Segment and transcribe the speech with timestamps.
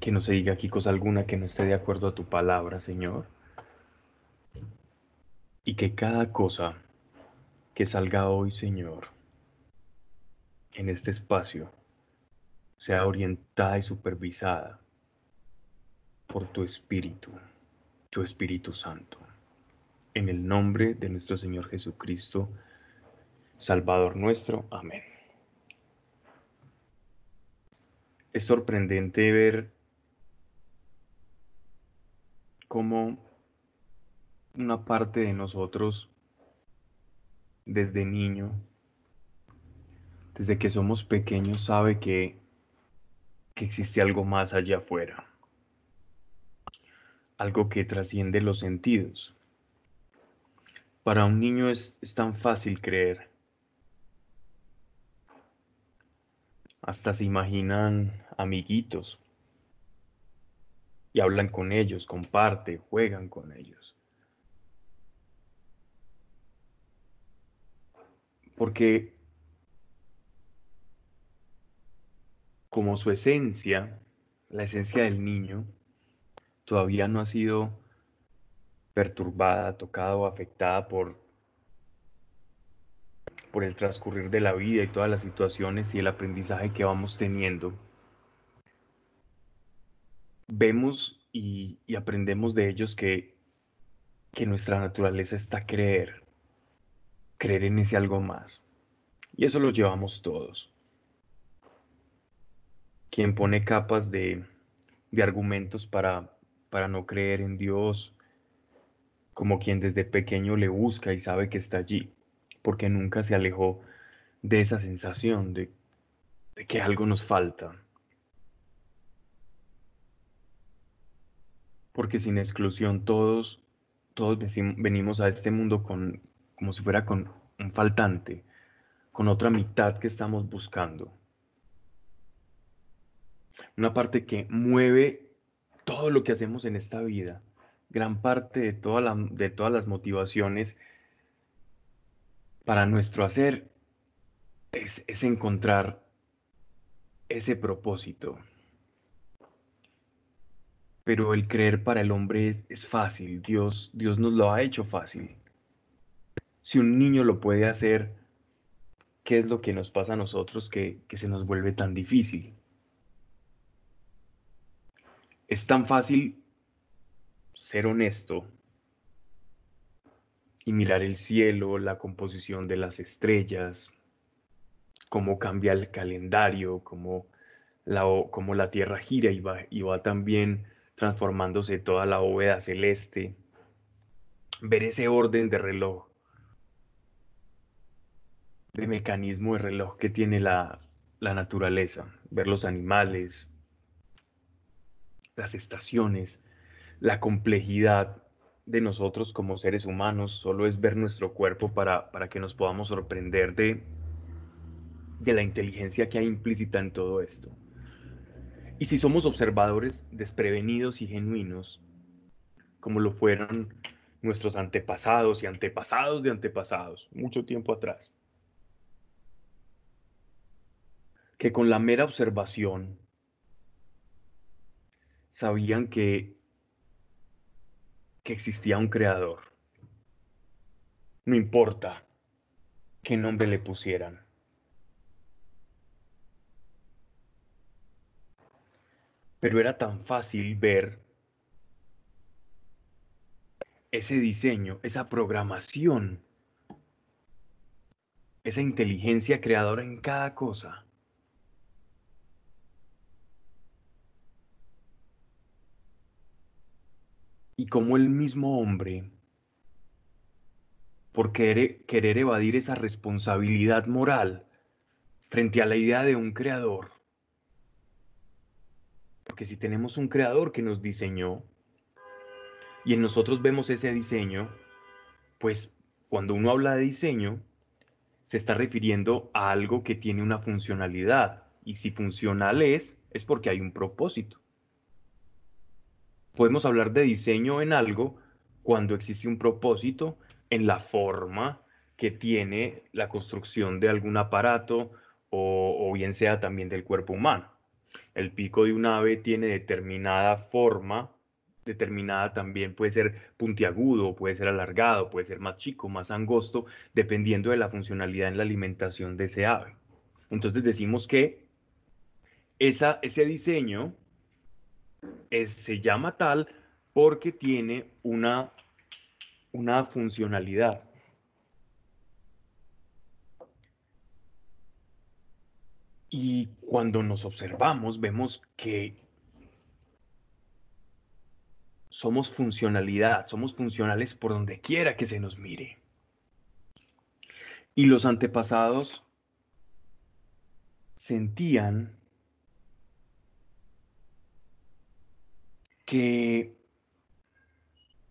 [0.00, 2.80] que no se diga aquí cosa alguna que no esté de acuerdo a tu palabra,
[2.80, 3.26] Señor.
[5.62, 6.78] Y que cada cosa
[7.74, 9.08] que salga hoy, Señor,
[10.72, 11.70] en este espacio,
[12.78, 14.80] sea orientada y supervisada
[16.26, 17.30] por tu Espíritu,
[18.08, 19.18] tu Espíritu Santo.
[20.14, 22.48] En el nombre de nuestro Señor Jesucristo,
[23.58, 24.64] Salvador nuestro.
[24.70, 25.02] Amén.
[28.32, 29.79] Es sorprendente ver
[32.70, 33.18] cómo
[34.54, 36.08] una parte de nosotros
[37.66, 38.52] desde niño,
[40.38, 42.36] desde que somos pequeños, sabe que,
[43.56, 45.26] que existe algo más allá afuera,
[47.38, 49.34] algo que trasciende los sentidos.
[51.02, 53.30] Para un niño es, es tan fácil creer.
[56.82, 59.18] Hasta se imaginan amiguitos
[61.12, 63.96] y hablan con ellos, comparten, juegan con ellos.
[68.56, 69.14] Porque
[72.68, 73.98] como su esencia,
[74.48, 75.64] la esencia del niño,
[76.64, 77.70] todavía no ha sido
[78.94, 81.18] perturbada, tocada o afectada por,
[83.50, 87.16] por el transcurrir de la vida y todas las situaciones y el aprendizaje que vamos
[87.16, 87.74] teniendo,
[90.50, 93.34] vemos y, aprendemos de ellos que,
[94.32, 96.22] que nuestra naturaleza está creer,
[97.38, 98.60] creer en ese algo más.
[99.36, 100.72] Y eso lo llevamos todos.
[103.10, 104.44] Quien pone capas de,
[105.10, 106.30] de argumentos para,
[106.68, 108.14] para no creer en Dios,
[109.34, 112.12] como quien desde pequeño le busca y sabe que está allí,
[112.62, 113.80] porque nunca se alejó
[114.42, 115.70] de esa sensación de,
[116.54, 117.74] de que algo nos falta,
[121.92, 123.62] porque sin exclusión todos,
[124.14, 124.38] todos
[124.76, 126.20] venimos a este mundo con,
[126.54, 128.44] como si fuera con un faltante,
[129.12, 131.12] con otra mitad que estamos buscando.
[133.76, 135.32] Una parte que mueve
[135.84, 137.42] todo lo que hacemos en esta vida,
[137.90, 140.76] gran parte de, de todas las motivaciones
[142.64, 143.68] para nuestro hacer
[144.72, 146.00] es, es encontrar
[147.28, 148.38] ese propósito,
[151.10, 155.34] pero el creer para el hombre es fácil, Dios, Dios nos lo ha hecho fácil.
[156.62, 158.12] Si un niño lo puede hacer,
[159.24, 162.54] ¿qué es lo que nos pasa a nosotros que, que se nos vuelve tan difícil?
[165.48, 166.44] Es tan fácil
[167.54, 168.46] ser honesto
[170.64, 173.90] y mirar el cielo, la composición de las estrellas,
[175.08, 177.26] cómo cambia el calendario, cómo
[177.84, 183.34] la, cómo la Tierra gira y va, y va también transformándose toda la bóveda celeste,
[184.60, 186.06] ver ese orden de reloj,
[188.74, 190.78] de mecanismo de reloj que tiene la,
[191.18, 193.48] la naturaleza, ver los animales,
[195.36, 196.38] las estaciones,
[197.00, 198.22] la complejidad
[198.66, 202.88] de nosotros como seres humanos, solo es ver nuestro cuerpo para, para que nos podamos
[202.88, 203.82] sorprender de,
[205.20, 207.48] de la inteligencia que hay implícita en todo esto.
[208.80, 211.82] Y si somos observadores desprevenidos y genuinos,
[212.80, 213.74] como lo fueron
[214.22, 218.10] nuestros antepasados y antepasados de antepasados, mucho tiempo atrás,
[221.36, 222.98] que con la mera observación
[225.34, 226.38] sabían que,
[228.22, 229.40] que existía un creador.
[231.26, 232.02] No importa
[233.02, 234.29] qué nombre le pusieran.
[239.40, 241.00] Pero era tan fácil ver
[243.90, 246.20] ese diseño, esa programación,
[248.44, 250.84] esa inteligencia creadora en cada cosa.
[257.56, 259.10] Y como el mismo hombre,
[261.12, 264.46] por querer, querer evadir esa responsabilidad moral
[265.28, 266.99] frente a la idea de un creador,
[269.40, 271.42] que si tenemos un creador que nos diseñó
[272.84, 274.50] y en nosotros vemos ese diseño,
[275.38, 275.70] pues
[276.10, 277.40] cuando uno habla de diseño,
[278.26, 281.44] se está refiriendo a algo que tiene una funcionalidad.
[281.64, 284.38] Y si funcional es, es porque hay un propósito.
[286.36, 288.18] Podemos hablar de diseño en algo
[288.62, 290.18] cuando existe un propósito
[290.50, 291.62] en la forma
[291.96, 294.90] que tiene la construcción de algún aparato
[295.30, 297.59] o bien sea también del cuerpo humano.
[298.14, 301.10] El pico de un ave tiene determinada forma,
[301.64, 307.50] determinada también puede ser puntiagudo, puede ser alargado, puede ser más chico, más angosto, dependiendo
[307.50, 309.74] de la funcionalidad en la alimentación de ese ave.
[310.30, 311.44] Entonces decimos que
[312.58, 313.92] esa, ese diseño
[315.46, 316.48] se llama tal
[316.92, 318.50] porque tiene una,
[319.52, 320.82] una funcionalidad.
[326.10, 328.96] Y cuando nos observamos, vemos que
[331.88, 335.78] somos funcionalidad, somos funcionales por donde quiera que se nos mire.
[337.76, 339.04] Y los antepasados
[340.98, 341.92] sentían
[345.86, 346.56] que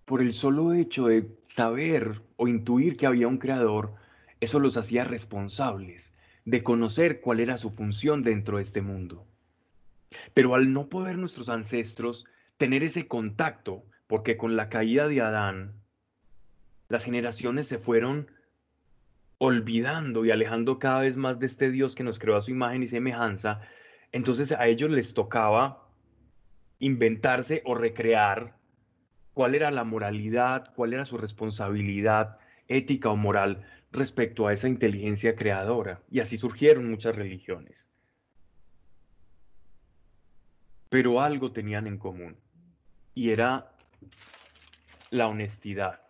[0.06, 3.94] por el solo hecho de saber o intuir que había un creador,
[4.40, 6.09] eso los hacía responsables
[6.50, 9.28] de conocer cuál era su función dentro de este mundo.
[10.34, 12.25] Pero al no poder nuestros ancestros
[12.57, 15.74] tener ese contacto, porque con la caída de Adán,
[16.88, 18.31] las generaciones se fueron
[19.38, 22.81] olvidando y alejando cada vez más de este Dios que nos creó a su imagen
[22.81, 23.62] y semejanza,
[24.12, 25.88] entonces a ellos les tocaba
[26.80, 28.56] inventarse o recrear
[29.36, 35.36] cuál era la moralidad, cuál era su responsabilidad ética o moral respecto a esa inteligencia
[35.36, 36.01] creadora.
[36.10, 37.89] Y así surgieron muchas religiones.
[40.89, 42.38] Pero algo tenían en común,
[43.13, 43.71] y era
[45.12, 46.01] la honestidad.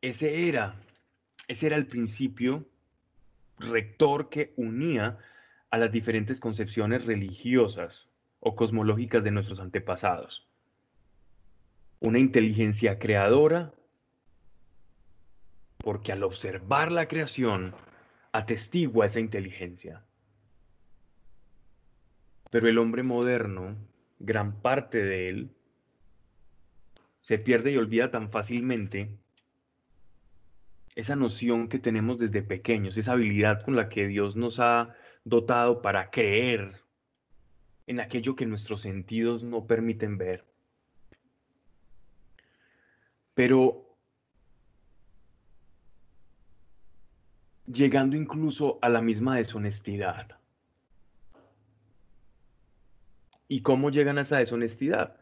[0.00, 0.76] Ese era,
[1.48, 2.66] ese era el principio
[3.58, 5.18] rector que unía
[5.74, 8.06] a las diferentes concepciones religiosas
[8.38, 10.46] o cosmológicas de nuestros antepasados.
[11.98, 13.74] Una inteligencia creadora,
[15.78, 17.74] porque al observar la creación
[18.30, 20.04] atestigua esa inteligencia.
[22.52, 23.74] Pero el hombre moderno,
[24.20, 25.50] gran parte de él,
[27.22, 29.10] se pierde y olvida tan fácilmente
[30.94, 34.94] esa noción que tenemos desde pequeños, esa habilidad con la que Dios nos ha
[35.24, 36.80] dotado para creer
[37.86, 40.44] en aquello que nuestros sentidos no permiten ver.
[43.34, 43.84] Pero
[47.66, 50.38] llegando incluso a la misma deshonestidad.
[53.48, 55.16] ¿Y cómo llegan a esa deshonestidad?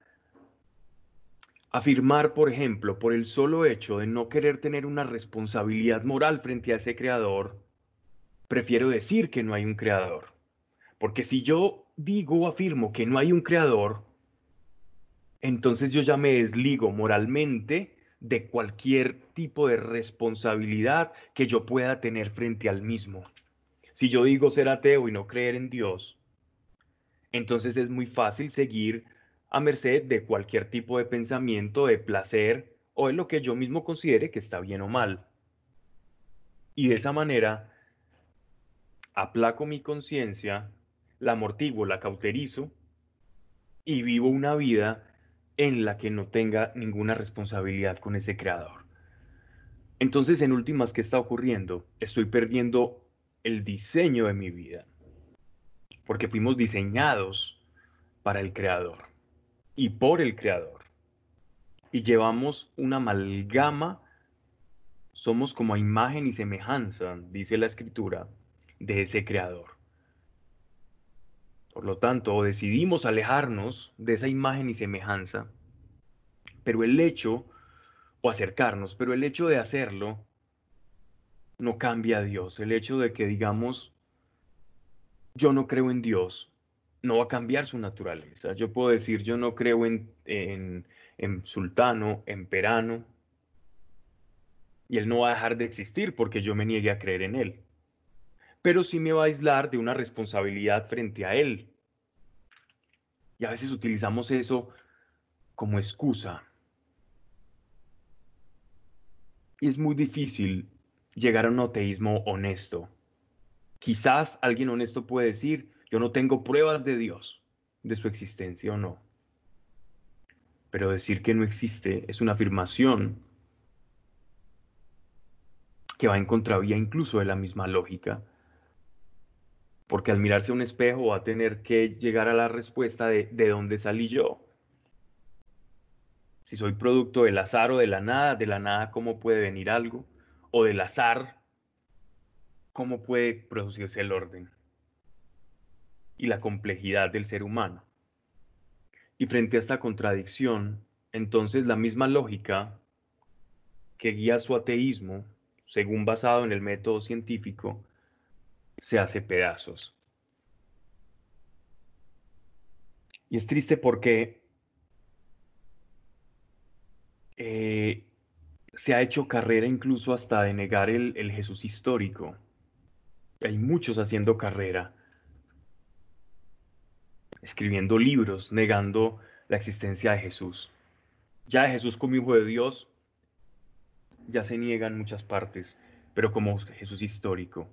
[1.71, 6.73] Afirmar, por ejemplo, por el solo hecho de no querer tener una responsabilidad moral frente
[6.73, 7.62] a ese creador,
[8.53, 10.27] prefiero decir que no hay un creador.
[10.99, 14.03] Porque si yo digo o afirmo que no hay un creador,
[15.41, 22.29] entonces yo ya me desligo moralmente de cualquier tipo de responsabilidad que yo pueda tener
[22.29, 23.25] frente al mismo.
[23.95, 26.19] Si yo digo ser ateo y no creer en Dios,
[27.33, 29.07] entonces es muy fácil seguir
[29.49, 33.83] a merced de cualquier tipo de pensamiento, de placer o de lo que yo mismo
[33.83, 35.25] considere que está bien o mal.
[36.75, 37.72] Y de esa manera
[39.15, 40.71] aplaco mi conciencia,
[41.19, 42.71] la amortiguo, la cauterizo
[43.85, 45.05] y vivo una vida
[45.57, 48.85] en la que no tenga ninguna responsabilidad con ese creador.
[49.99, 51.87] Entonces, en últimas, ¿qué está ocurriendo?
[52.01, 53.03] Estoy perdiendo
[53.45, 54.85] el diseño de mi vida,
[56.07, 57.61] porque fuimos diseñados
[58.23, 59.13] para el creador
[59.77, 60.85] y por el Creador.
[61.91, 64.01] Y llevamos una amalgama,
[65.13, 68.29] somos como a imagen y semejanza, dice la escritura,
[68.83, 69.71] de ese Creador.
[71.73, 75.47] Por lo tanto, decidimos alejarnos de esa imagen y semejanza,
[76.65, 77.47] pero el hecho,
[78.21, 80.19] o acercarnos, pero el hecho de hacerlo,
[81.59, 82.59] no cambia a Dios.
[82.59, 83.93] El hecho de que digamos,
[85.35, 86.51] yo no creo en Dios,
[87.03, 88.53] no va a cambiar su naturaleza.
[88.55, 90.87] Yo puedo decir, yo no creo en, en,
[91.19, 93.05] en sultano, en perano,
[94.89, 97.37] y él no va a dejar de existir porque yo me niegue a creer en
[97.37, 97.61] él.
[98.63, 101.69] Pero sí me va a aislar de una responsabilidad frente a él.
[103.39, 104.71] Y a veces utilizamos eso
[105.55, 106.45] como excusa.
[109.61, 110.69] Y es muy difícil
[111.15, 112.89] llegar a un ateísmo honesto.
[113.79, 117.43] Quizás alguien honesto puede decir, yo no tengo pruebas de Dios,
[117.83, 118.99] de su existencia o no.
[120.71, 123.19] Pero decir que no existe es una afirmación
[125.99, 128.23] que va en contravía incluso de la misma lógica.
[129.93, 133.29] Porque al mirarse a un espejo va a tener que llegar a la respuesta de
[133.31, 134.41] ¿de dónde salí yo?
[136.45, 139.69] Si soy producto del azar o de la nada, de la nada, ¿cómo puede venir
[139.69, 140.07] algo?
[140.51, 141.37] O del azar,
[142.73, 144.49] ¿cómo puede producirse el orden?
[146.17, 147.85] Y la complejidad del ser humano.
[149.19, 152.79] Y frente a esta contradicción, entonces la misma lógica
[153.99, 155.27] que guía su ateísmo,
[155.67, 157.85] según basado en el método científico,
[158.83, 159.95] se hace pedazos.
[163.31, 164.43] Y es triste porque
[167.37, 168.05] eh,
[168.75, 172.37] se ha hecho carrera incluso hasta de negar el, el Jesús histórico.
[173.43, 174.93] Hay muchos haciendo carrera,
[177.41, 180.71] escribiendo libros, negando la existencia de Jesús.
[181.47, 182.89] Ya de Jesús como hijo de Dios,
[184.29, 185.77] ya se niega en muchas partes,
[186.15, 187.69] pero como Jesús histórico.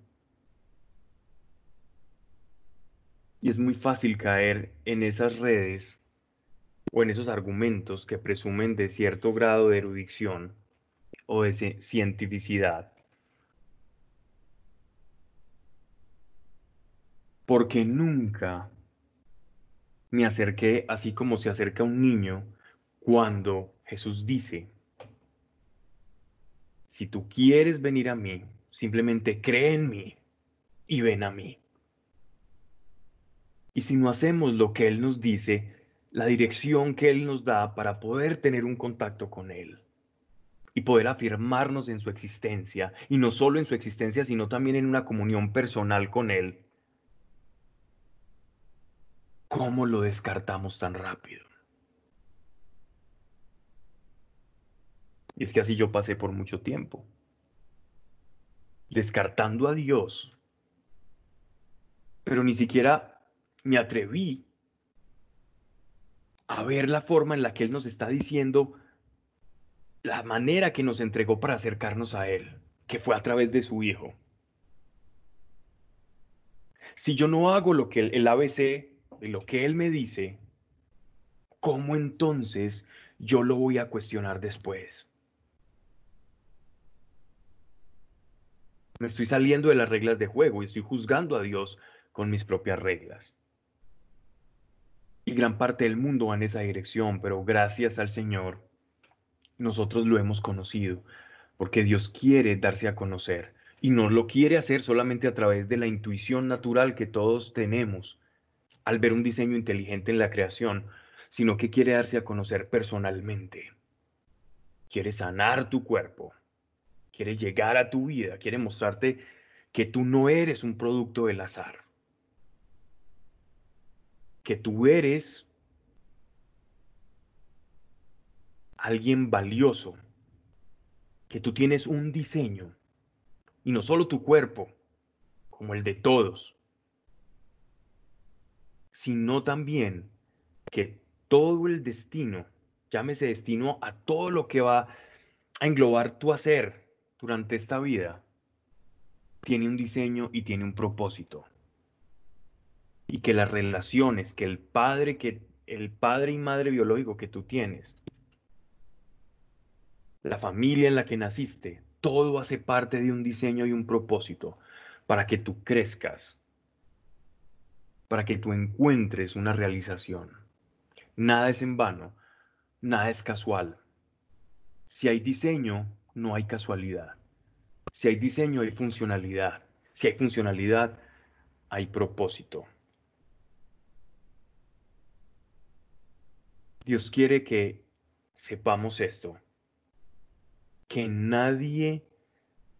[3.41, 5.99] Y es muy fácil caer en esas redes
[6.91, 10.53] o en esos argumentos que presumen de cierto grado de erudición
[11.25, 12.91] o de cientificidad.
[17.45, 18.69] Porque nunca
[20.11, 22.43] me acerqué así como se acerca un niño
[22.99, 24.67] cuando Jesús dice,
[26.87, 30.15] si tú quieres venir a mí, simplemente cree en mí
[30.87, 31.57] y ven a mí.
[33.73, 35.75] Y si no hacemos lo que Él nos dice,
[36.11, 39.79] la dirección que Él nos da para poder tener un contacto con Él
[40.73, 44.85] y poder afirmarnos en su existencia, y no solo en su existencia, sino también en
[44.85, 46.59] una comunión personal con Él,
[49.47, 51.43] ¿cómo lo descartamos tan rápido?
[55.35, 57.05] Y es que así yo pasé por mucho tiempo,
[58.89, 60.37] descartando a Dios,
[62.23, 63.18] pero ni siquiera
[63.69, 64.47] me atreví
[66.47, 68.73] a ver la forma en la que Él nos está diciendo
[70.01, 72.49] la manera que nos entregó para acercarnos a Él,
[72.87, 74.15] que fue a través de su Hijo.
[76.97, 78.87] Si yo no hago lo que el, ABC,
[79.21, 80.39] lo que Él me dice,
[81.59, 82.83] ¿cómo entonces
[83.19, 85.05] yo lo voy a cuestionar después?
[88.99, 91.77] Me estoy saliendo de las reglas de juego y estoy juzgando a Dios
[92.11, 93.35] con mis propias reglas
[95.29, 98.57] y gran parte del mundo va en esa dirección, pero gracias al Señor
[99.59, 101.03] nosotros lo hemos conocido,
[101.55, 105.77] porque Dios quiere darse a conocer y no lo quiere hacer solamente a través de
[105.77, 108.17] la intuición natural que todos tenemos
[108.85, 110.85] al ver un diseño inteligente en la creación,
[111.29, 113.71] sino que quiere darse a conocer personalmente.
[114.89, 116.33] Quiere sanar tu cuerpo,
[117.15, 119.19] quiere llegar a tu vida, quiere mostrarte
[119.73, 121.87] que tú no eres un producto del azar
[124.49, 125.45] que tú eres
[128.77, 129.95] alguien valioso,
[131.27, 132.75] que tú tienes un diseño,
[133.63, 134.71] y no solo tu cuerpo,
[135.51, 136.55] como el de todos,
[138.91, 140.09] sino también
[140.71, 142.47] que todo el destino,
[142.89, 144.87] llámese destino a todo lo que va
[145.59, 146.89] a englobar tu hacer
[147.19, 148.23] durante esta vida,
[149.41, 151.45] tiene un diseño y tiene un propósito
[153.09, 157.43] y que las relaciones que el padre que el padre y madre biológico que tú
[157.43, 157.93] tienes,
[160.23, 164.57] la familia en la que naciste, todo hace parte de un diseño y un propósito
[165.05, 166.37] para que tú crezcas,
[168.07, 170.31] para que tú encuentres una realización.
[171.15, 172.13] Nada es en vano,
[172.81, 173.77] nada es casual.
[174.87, 177.13] Si hay diseño, no hay casualidad.
[177.93, 179.63] Si hay diseño, hay funcionalidad.
[179.93, 180.97] Si hay funcionalidad,
[181.69, 182.65] hay propósito.
[186.89, 187.83] Dios quiere que
[188.33, 189.37] sepamos esto,
[190.87, 192.03] que nadie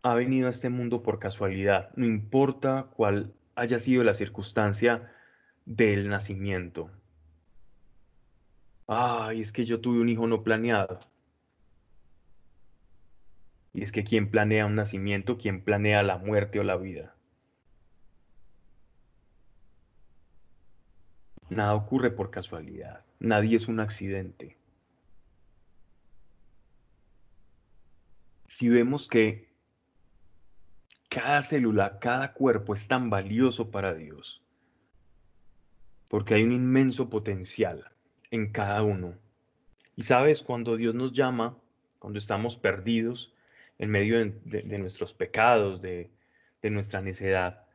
[0.02, 5.14] ha venido a este mundo por casualidad, no importa cuál haya sido la circunstancia
[5.68, 6.90] del nacimiento.
[8.88, 11.02] Ay, es que yo tuve un hijo no planeado.
[13.74, 17.14] Y es que quien planea un nacimiento, quien planea la muerte o la vida.
[21.50, 23.04] Nada ocurre por casualidad.
[23.20, 24.56] Nadie es un accidente.
[28.48, 29.50] Si vemos que
[31.10, 34.42] cada célula, cada cuerpo es tan valioso para Dios,
[36.08, 37.86] porque hay un inmenso potencial
[38.32, 39.16] en cada uno.
[39.96, 41.58] Y sabes, cuando Dios nos llama,
[41.98, 43.34] cuando estamos perdidos
[43.80, 46.10] en medio de, nuestros pecados, de
[46.64, 47.69] nuestra necedad,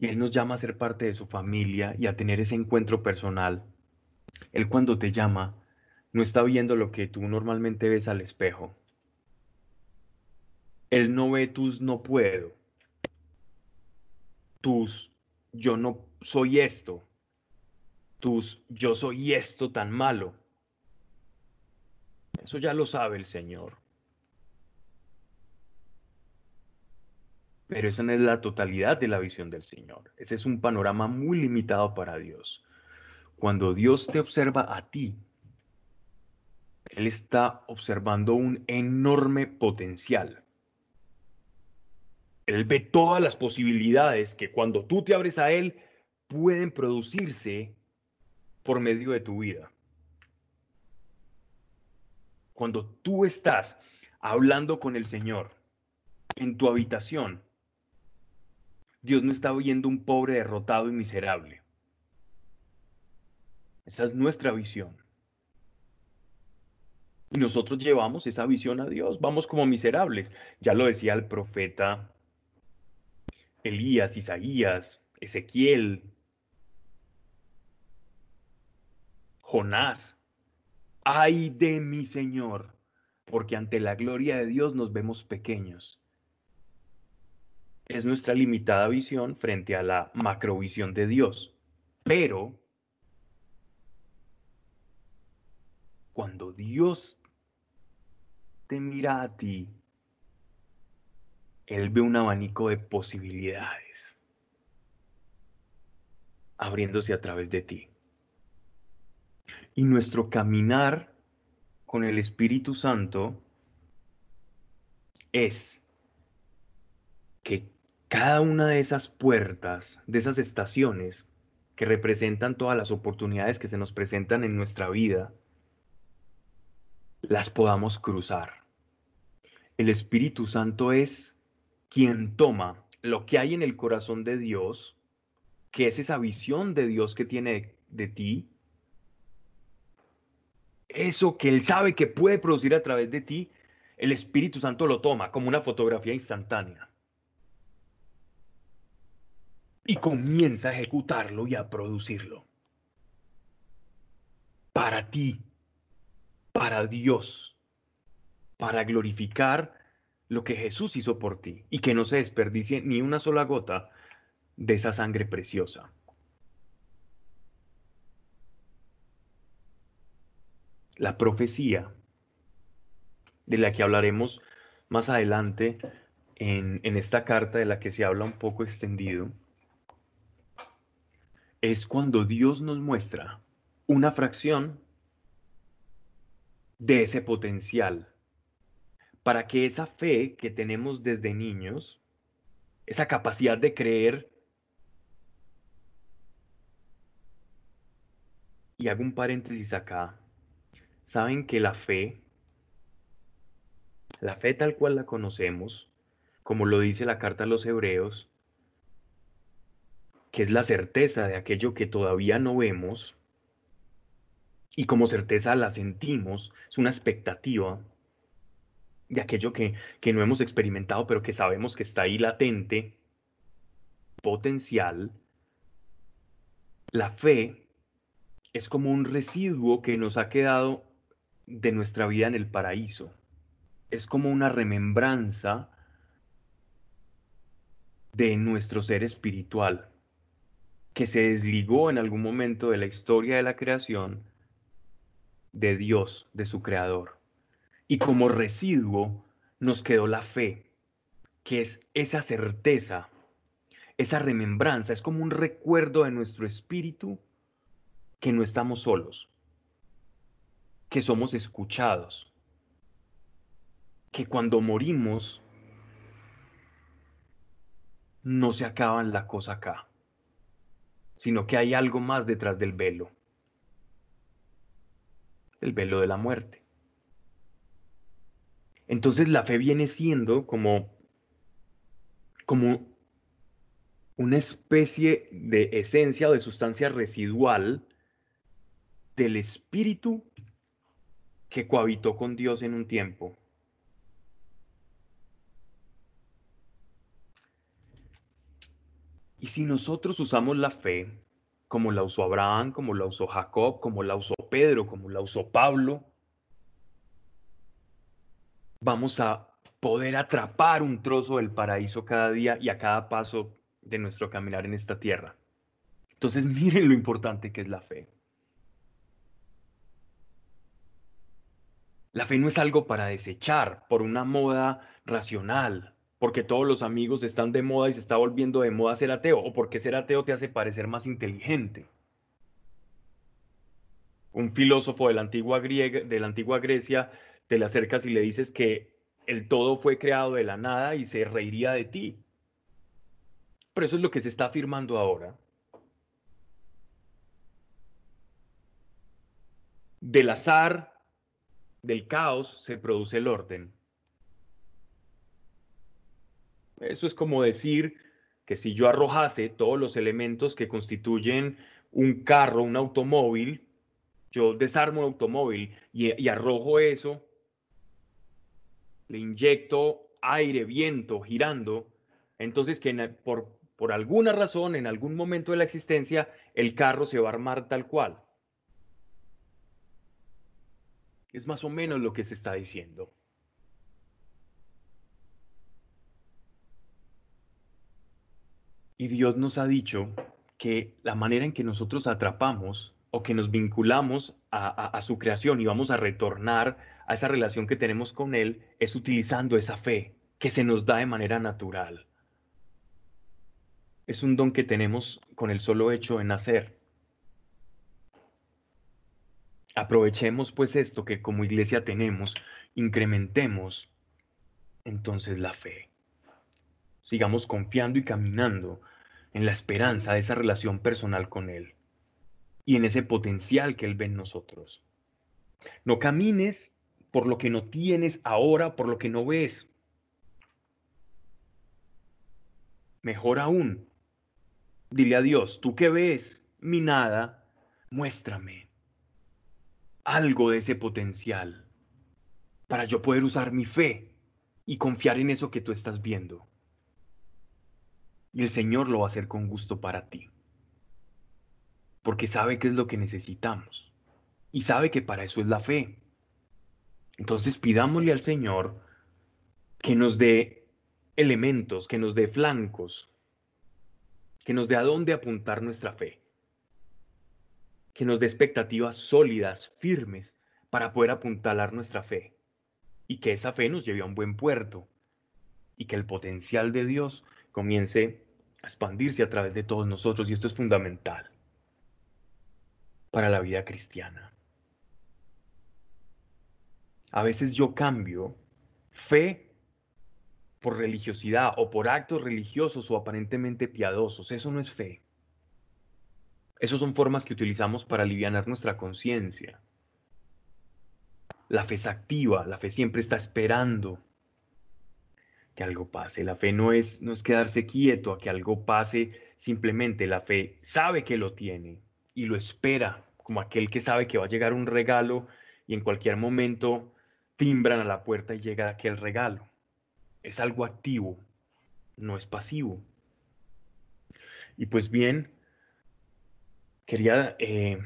[0.00, 3.02] y Él nos llama a ser parte de su familia y a tener ese encuentro
[3.02, 3.62] personal.
[4.52, 5.54] Él cuando te llama,
[6.12, 8.74] no está viendo lo que tú normalmente ves al espejo.
[10.88, 12.52] Él no ve tus no puedo,
[14.60, 15.12] tus
[15.52, 17.04] yo no soy esto,
[18.18, 20.34] tus yo soy esto tan malo.
[22.42, 23.79] Eso ya lo sabe el Señor.
[27.70, 30.10] Pero esa no es la totalidad de la visión del Señor.
[30.16, 32.64] Ese es un panorama muy limitado para Dios.
[33.36, 35.14] Cuando Dios te observa a ti,
[36.90, 40.42] Él está observando un enorme potencial.
[42.46, 45.78] Él ve todas las posibilidades que cuando tú te abres a Él
[46.26, 47.72] pueden producirse
[48.64, 49.70] por medio de tu vida.
[52.52, 53.76] Cuando tú estás
[54.18, 55.52] hablando con el Señor
[56.34, 57.40] en tu habitación,
[59.02, 61.62] Dios no está viendo un pobre derrotado y miserable.
[63.86, 64.96] Esa es nuestra visión.
[67.30, 70.32] Y nosotros llevamos esa visión a Dios, vamos como miserables.
[70.60, 72.10] Ya lo decía el profeta
[73.62, 76.02] Elías, Isaías, Ezequiel,
[79.40, 80.16] Jonás.
[81.04, 82.74] Ay de mi Señor,
[83.24, 85.99] porque ante la gloria de Dios nos vemos pequeños.
[87.90, 91.52] Es nuestra limitada visión frente a la macrovisión de Dios.
[92.04, 92.54] Pero
[96.12, 97.18] cuando Dios
[98.68, 99.68] te mira a ti
[101.66, 104.16] él ve un abanico de posibilidades
[106.58, 107.88] abriéndose a través de ti.
[109.74, 111.12] Y nuestro caminar
[111.86, 113.42] con el Espíritu Santo
[115.32, 115.76] es
[117.42, 117.79] que
[118.10, 121.24] cada una de esas puertas, de esas estaciones
[121.76, 125.32] que representan todas las oportunidades que se nos presentan en nuestra vida,
[127.22, 128.64] las podamos cruzar.
[129.78, 131.36] El Espíritu Santo es
[131.88, 134.96] quien toma lo que hay en el corazón de Dios,
[135.70, 138.48] que es esa visión de Dios que tiene de, ti,
[140.88, 143.52] eso que Él sabe que puede producir a través de ti,
[143.96, 146.89] el Espíritu Santo lo toma como una fotografía instantánea.
[149.84, 152.44] Y comienza a ejecutarlo y a producirlo.
[154.72, 155.40] Para ti,
[156.52, 157.56] para Dios,
[158.56, 159.74] para glorificar
[160.28, 163.90] lo que Jesús hizo por ti y que no se desperdicie ni una sola gota
[164.56, 165.90] de esa sangre preciosa.
[170.96, 171.90] La profecía,
[173.46, 174.40] de la que hablaremos
[174.88, 175.78] más adelante
[176.36, 179.30] en, esta carta de la que se habla un poco extendido,
[181.60, 183.40] es cuando Dios nos muestra
[183.86, 184.80] una fracción
[186.78, 188.08] de ese potencial
[189.22, 192.00] para que esa fe que tenemos desde niños,
[192.86, 194.30] esa capacidad de creer,
[198.78, 200.18] y hago un paréntesis acá,
[201.04, 202.22] saben que la fe,
[204.20, 205.90] la fe tal cual la conocemos,
[206.42, 208.29] como lo dice la carta a los hebreos,
[210.30, 213.14] que es la certeza de aquello que todavía no vemos,
[214.76, 217.80] y como certeza la sentimos, es una expectativa,
[219.08, 222.94] de aquello que, que no hemos experimentado, pero que sabemos que está ahí latente,
[224.22, 225.10] potencial,
[226.92, 227.66] la fe
[228.52, 230.84] es como un residuo que nos ha quedado
[231.46, 233.12] de nuestra vida en el paraíso.
[233.90, 235.70] Es como una remembranza
[238.12, 239.89] de nuestro ser espiritual,
[240.94, 244.22] que se desligó en algún momento de la historia de la creación
[245.52, 247.18] de Dios, de su creador.
[247.88, 249.24] Y como residuo
[249.58, 250.70] nos quedó la fe,
[251.42, 253.08] que es esa certeza,
[253.98, 257.18] esa remembranza, es como un recuerdo de nuestro espíritu
[258.20, 259.28] que no estamos solos,
[260.88, 262.32] que somos escuchados,
[264.12, 265.40] que cuando morimos
[268.22, 269.89] no se acaba la cosa acá,
[271.20, 273.10] sino que hay algo más detrás del velo,
[275.60, 276.62] el velo de la muerte.
[278.88, 280.90] Entonces la fe viene siendo como,
[282.46, 282.88] como
[284.16, 287.86] una especie de esencia o de sustancia residual
[289.14, 290.24] del espíritu
[291.50, 293.36] que cohabitó con Dios en un tiempo.
[299.40, 301.10] Y si nosotros usamos la fe
[301.66, 305.48] como la usó Abraham, como la usó Jacob, como la usó Pedro, como la usó
[305.48, 306.04] Pablo,
[308.80, 309.48] vamos a
[309.78, 314.66] poder atrapar un trozo del paraíso cada día y a cada paso de nuestro caminar
[314.66, 315.36] en esta tierra.
[316.12, 318.08] Entonces miren lo importante que es la fe.
[322.12, 327.22] La fe no es algo para desechar por una moda racional, porque todos los amigos
[327.22, 330.22] están de moda y se está volviendo de moda ser ateo, o porque ser ateo
[330.22, 331.86] te hace parecer más inteligente.
[334.32, 337.10] Un filósofo de la antigua, de la antigua Grecia
[337.46, 338.92] te le acercas y le dices que
[339.26, 342.18] el todo fue creado de la nada y se reiría de ti.
[343.72, 345.34] Pero eso es lo que se está afirmando ahora.
[350.02, 350.92] Del azar,
[351.82, 353.72] del caos, se produce el orden.
[356.80, 357.96] Eso es como decir
[358.46, 361.58] que si yo arrojase todos los elementos que constituyen
[361.92, 363.66] un carro, un automóvil,
[364.32, 367.22] yo desarmo un automóvil y, y arrojo eso
[369.10, 371.88] le inyecto aire, viento, girando,
[372.38, 377.18] entonces que por, por alguna razón, en algún momento de la existencia, el carro se
[377.18, 378.22] va a armar tal cual.
[381.32, 383.10] Es más o menos lo que se está diciendo.
[389.00, 390.10] Y Dios nos ha dicho
[390.58, 395.64] que la manera en que nosotros atrapamos o que nos vinculamos a, su creación y
[395.64, 400.50] vamos a retornar a esa relación que tenemos con Él es utilizando esa fe que
[400.50, 402.04] se nos da de manera natural.
[404.06, 406.76] Es un don que tenemos con el solo hecho de nacer.
[409.74, 412.34] Aprovechemos pues esto que como iglesia tenemos,
[412.74, 413.88] incrementemos
[414.84, 415.88] entonces la fe.
[417.00, 418.82] Sigamos confiando y caminando
[419.32, 421.74] en la esperanza de esa relación personal con Él
[422.64, 424.82] y en ese potencial que Él ve en nosotros.
[425.84, 426.70] No camines
[427.10, 429.66] por lo que no tienes ahora, por lo que no ves.
[433.02, 433.88] Mejor aún,
[434.90, 437.44] dile a Dios, tú que ves mi nada,
[437.90, 438.68] muéstrame
[440.04, 441.64] algo de ese potencial
[442.66, 444.12] para yo poder usar mi fe
[444.66, 446.46] y confiar en eso que tú estás viendo.
[448.32, 450.28] Y el Señor lo va a hacer con gusto para ti
[452.02, 453.92] porque sabe qué es lo que necesitamos
[454.52, 455.96] y sabe que para eso es la fe.
[457.18, 458.80] Entonces pidámosle al Señor
[459.78, 460.64] que nos dé
[461.16, 463.10] elementos, que nos dé flancos,
[464.44, 466.20] que nos dé a dónde apuntar nuestra fe,
[467.92, 470.34] que nos dé expectativas sólidas, firmes,
[470.70, 472.34] para poder apuntalar nuestra fe
[473.06, 474.88] y que esa fe nos lleve a un buen puerto
[475.76, 478.24] y que el potencial de Dios comience
[478.62, 481.30] a expandirse a través de todos nosotros y esto es fundamental
[483.10, 484.32] para la vida cristiana.
[487.10, 488.36] A veces yo cambio
[488.92, 489.50] fe
[490.60, 494.30] por religiosidad o por actos religiosos o aparentemente piadosos.
[494.30, 495.02] Eso no es fe.
[496.60, 499.60] Esas son formas que utilizamos para aliviar nuestra conciencia.
[501.48, 503.98] La fe es activa, la fe siempre está esperando
[505.54, 506.24] que algo pase.
[506.24, 510.58] La fe no es, no es quedarse quieto a que algo pase, simplemente la fe
[510.62, 511.78] sabe que lo tiene,
[512.14, 515.26] y lo espera, como aquel que sabe que va a llegar un regalo
[515.66, 516.92] y en cualquier momento
[517.36, 519.48] timbran a la puerta y llega aquel regalo.
[520.22, 521.18] Es algo activo,
[521.96, 522.82] no es pasivo.
[524.56, 525.30] Y pues bien,
[526.86, 527.78] quería eh,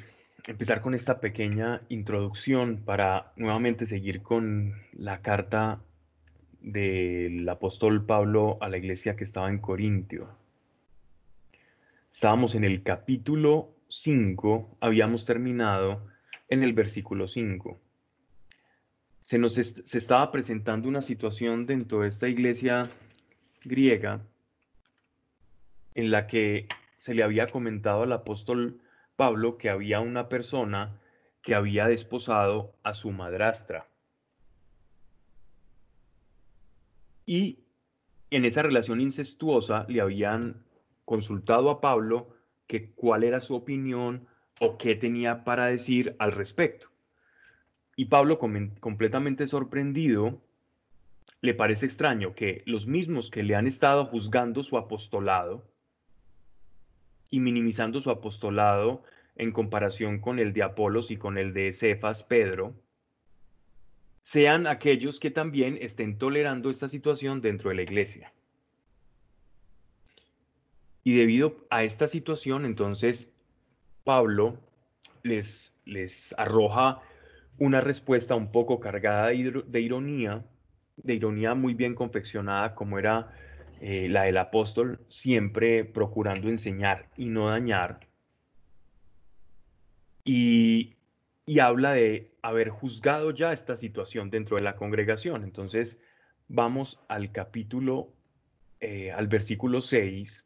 [0.47, 5.81] empezar con esta pequeña introducción para nuevamente seguir con la carta
[6.65, 10.29] del apóstol Pablo a la iglesia que estaba en Corintio.
[12.11, 16.07] Estábamos en el capítulo 5 habíamos terminado
[16.49, 17.79] en el versículo 5.
[19.21, 22.91] Se nos se estaba presentando una situación dentro de esta iglesia
[23.63, 24.23] griega
[25.95, 26.67] en la que
[26.99, 28.81] se le había comentado al apóstol
[29.17, 30.99] Pablo que había una persona
[31.43, 33.87] que había desposado a su madrastra.
[37.27, 37.61] Y
[38.31, 40.65] en esa relación incestuosa le habían
[41.05, 42.29] consultado a Pablo
[42.67, 44.27] que cuál era su opinión
[44.61, 46.89] o qué tenía para decir al respecto.
[47.97, 50.41] Y Pablo, completamente sorprendido,
[51.41, 55.65] le parece extraño que los mismos que le han estado juzgando su apostolado
[57.31, 59.03] y minimizando su apostolado
[59.37, 62.75] en comparación con el de Apolos y con el de Cefas, Pedro,
[64.25, 68.33] sean aquellos que también estén tolerando esta situación dentro de la iglesia.
[71.05, 73.31] Y debido a esta situación, entonces,
[74.03, 74.59] Pablo
[75.23, 77.03] les, les arroja
[77.59, 80.43] una respuesta un poco cargada de, ironía,
[80.97, 83.31] de ironía muy bien confeccionada, como era
[83.81, 88.01] eh, la del apóstol, siempre procurando enseñar y no dañar.
[90.25, 90.95] Y,
[91.61, 95.45] habla de haber juzgado ya esta situación dentro de la congregación.
[95.45, 95.99] Entonces,
[96.49, 98.13] vamos al capítulo,
[98.81, 100.45] eh, al versículo 6,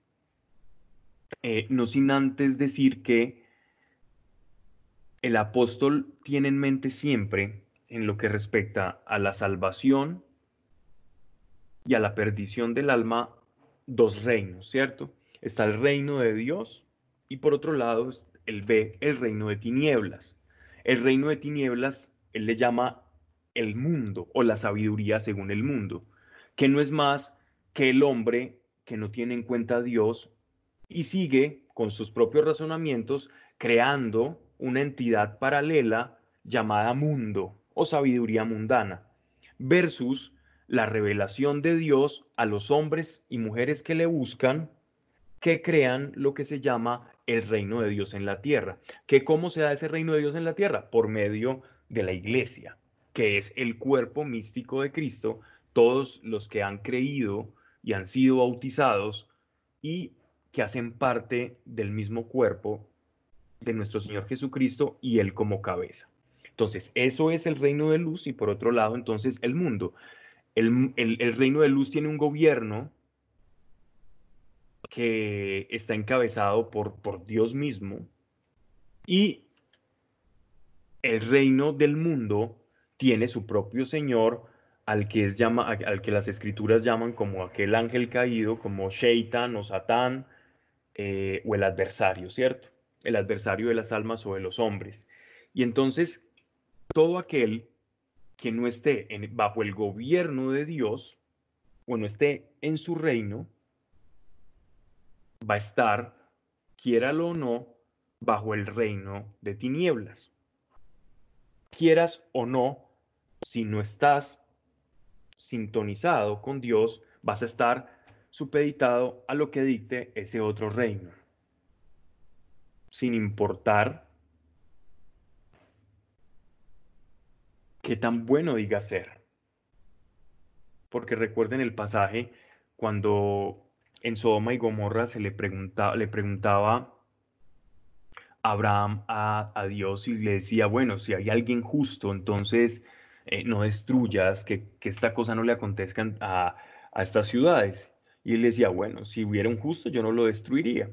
[1.42, 3.44] eh, no sin antes decir que
[5.22, 10.24] el apóstol tiene en mente siempre, en lo que respecta a la salvación
[11.86, 13.30] y a la perdición del alma,
[13.86, 15.12] dos reinos, ¿cierto?
[15.40, 16.84] Está el reino de Dios
[17.28, 18.10] y por otro lado
[18.46, 20.37] él ve el reino de tinieblas.
[20.88, 23.02] El reino de tinieblas él le llama
[23.52, 26.06] el mundo o la sabiduría según el mundo,
[26.56, 27.34] que no es más
[27.74, 30.30] que el hombre que no tiene en cuenta a Dios
[30.88, 39.02] y sigue con sus propios razonamientos creando una entidad paralela llamada mundo o sabiduría mundana,
[39.58, 40.32] versus
[40.68, 44.70] la revelación de Dios a los hombres y mujeres que le buscan,
[45.40, 48.78] que crean lo que se llama el reino de Dios en la tierra.
[49.06, 50.90] ¿Que ¿Cómo se da ese reino de Dios en la tierra?
[50.90, 52.76] Por medio de la iglesia,
[53.12, 55.40] que es el cuerpo místico de Cristo,
[55.72, 57.48] todos los que han creído
[57.82, 59.28] y han sido bautizados
[59.82, 60.12] y
[60.52, 62.88] que hacen parte del mismo cuerpo
[63.60, 66.08] de nuestro Señor Jesucristo y Él como cabeza.
[66.58, 69.94] Entonces, eso es el reino de luz y por otro lado, entonces, el mundo.
[70.56, 72.90] El, reino de luz tiene un gobierno
[74.88, 78.00] que está encabezado por, por Dios mismo
[79.06, 79.44] y
[81.02, 82.58] el reino del mundo
[82.96, 84.44] tiene su propio Señor,
[84.86, 89.54] al que, es llama, al que las escrituras llaman como aquel ángel caído, como Shaitan
[89.56, 90.26] o Satán,
[90.94, 92.68] eh, o el adversario, ¿cierto?
[93.04, 95.04] el adversario de las almas o de los hombres.
[95.54, 96.20] Y entonces,
[96.92, 97.68] todo aquel
[98.36, 101.16] que no esté bajo el gobierno de Dios
[101.86, 103.46] o no esté en su reino,
[105.48, 106.14] va a estar,
[106.76, 107.66] quiéralo o no,
[108.20, 110.32] bajo el reino de tinieblas.
[111.70, 112.78] Quieras o no,
[113.46, 114.40] si no estás
[115.36, 117.90] sintonizado con Dios, vas a estar
[118.30, 121.10] supeditado a lo que dicte ese otro reino
[122.98, 124.08] sin importar
[127.82, 129.20] qué tan bueno diga ser.
[130.88, 132.32] Porque recuerden el pasaje
[132.76, 133.67] cuando
[134.02, 136.94] en Sodoma y Gomorra se le, preguntaba, le preguntaba
[138.42, 142.82] Abraham a, Dios y le decía, bueno, si hay alguien justo, entonces
[143.26, 146.56] eh, no destruyas, que, esta cosa no le acontezca a,
[146.92, 147.90] a estas ciudades.
[148.24, 150.90] Y él decía, bueno, si hubiera un justo, yo no lo destruiría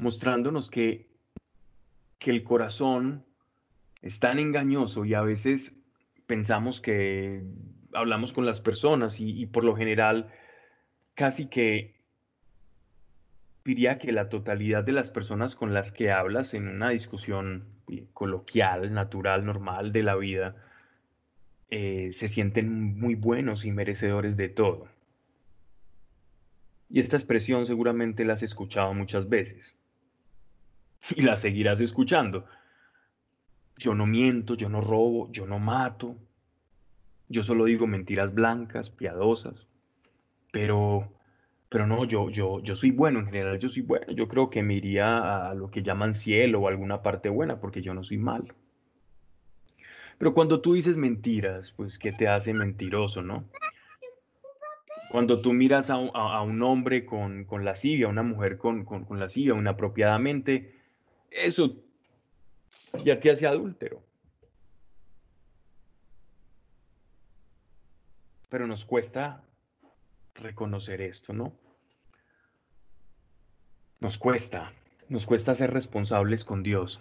[0.00, 1.06] mostrándonos que,
[2.18, 3.24] que el corazón
[4.02, 5.72] es tan engañoso y a veces
[6.26, 7.42] pensamos que
[7.92, 10.32] hablamos con las personas y, por lo general
[11.20, 11.92] casi que
[13.62, 17.66] diría que la totalidad de las personas con las que hablas en una discusión
[18.14, 20.56] coloquial, natural, normal de la vida,
[21.68, 24.88] eh, se sienten muy buenos y merecedores de todo.
[26.88, 29.74] Y esta expresión seguramente la has escuchado muchas veces.
[31.14, 32.46] y la seguirás escuchando.
[33.76, 36.16] Yo no miento, yo no robo, yo no mato.
[37.28, 39.66] Yo solo digo mentiras blancas, piadosas.
[40.52, 41.12] Pero,
[41.68, 44.12] pero no, yo, yo, yo soy bueno, en general yo soy bueno.
[44.12, 47.82] Yo creo que me iría a lo que llaman cielo o alguna parte buena, porque
[47.82, 48.54] yo no soy malo.
[50.18, 53.44] Pero cuando tú dices mentiras, pues, ¿qué te hace mentiroso, no?
[55.10, 59.18] Cuando tú miras a un, hombre con, con lascivia, a una mujer con, con, con
[59.34, 60.74] inapropiadamente,
[61.30, 61.76] eso
[63.02, 64.02] ya te hace adúltero.
[68.50, 69.42] Pero nos cuesta
[70.40, 71.52] reconocer esto, ¿no?
[74.00, 74.72] Nos cuesta,
[75.08, 77.00] nos cuesta ser responsables con Dios.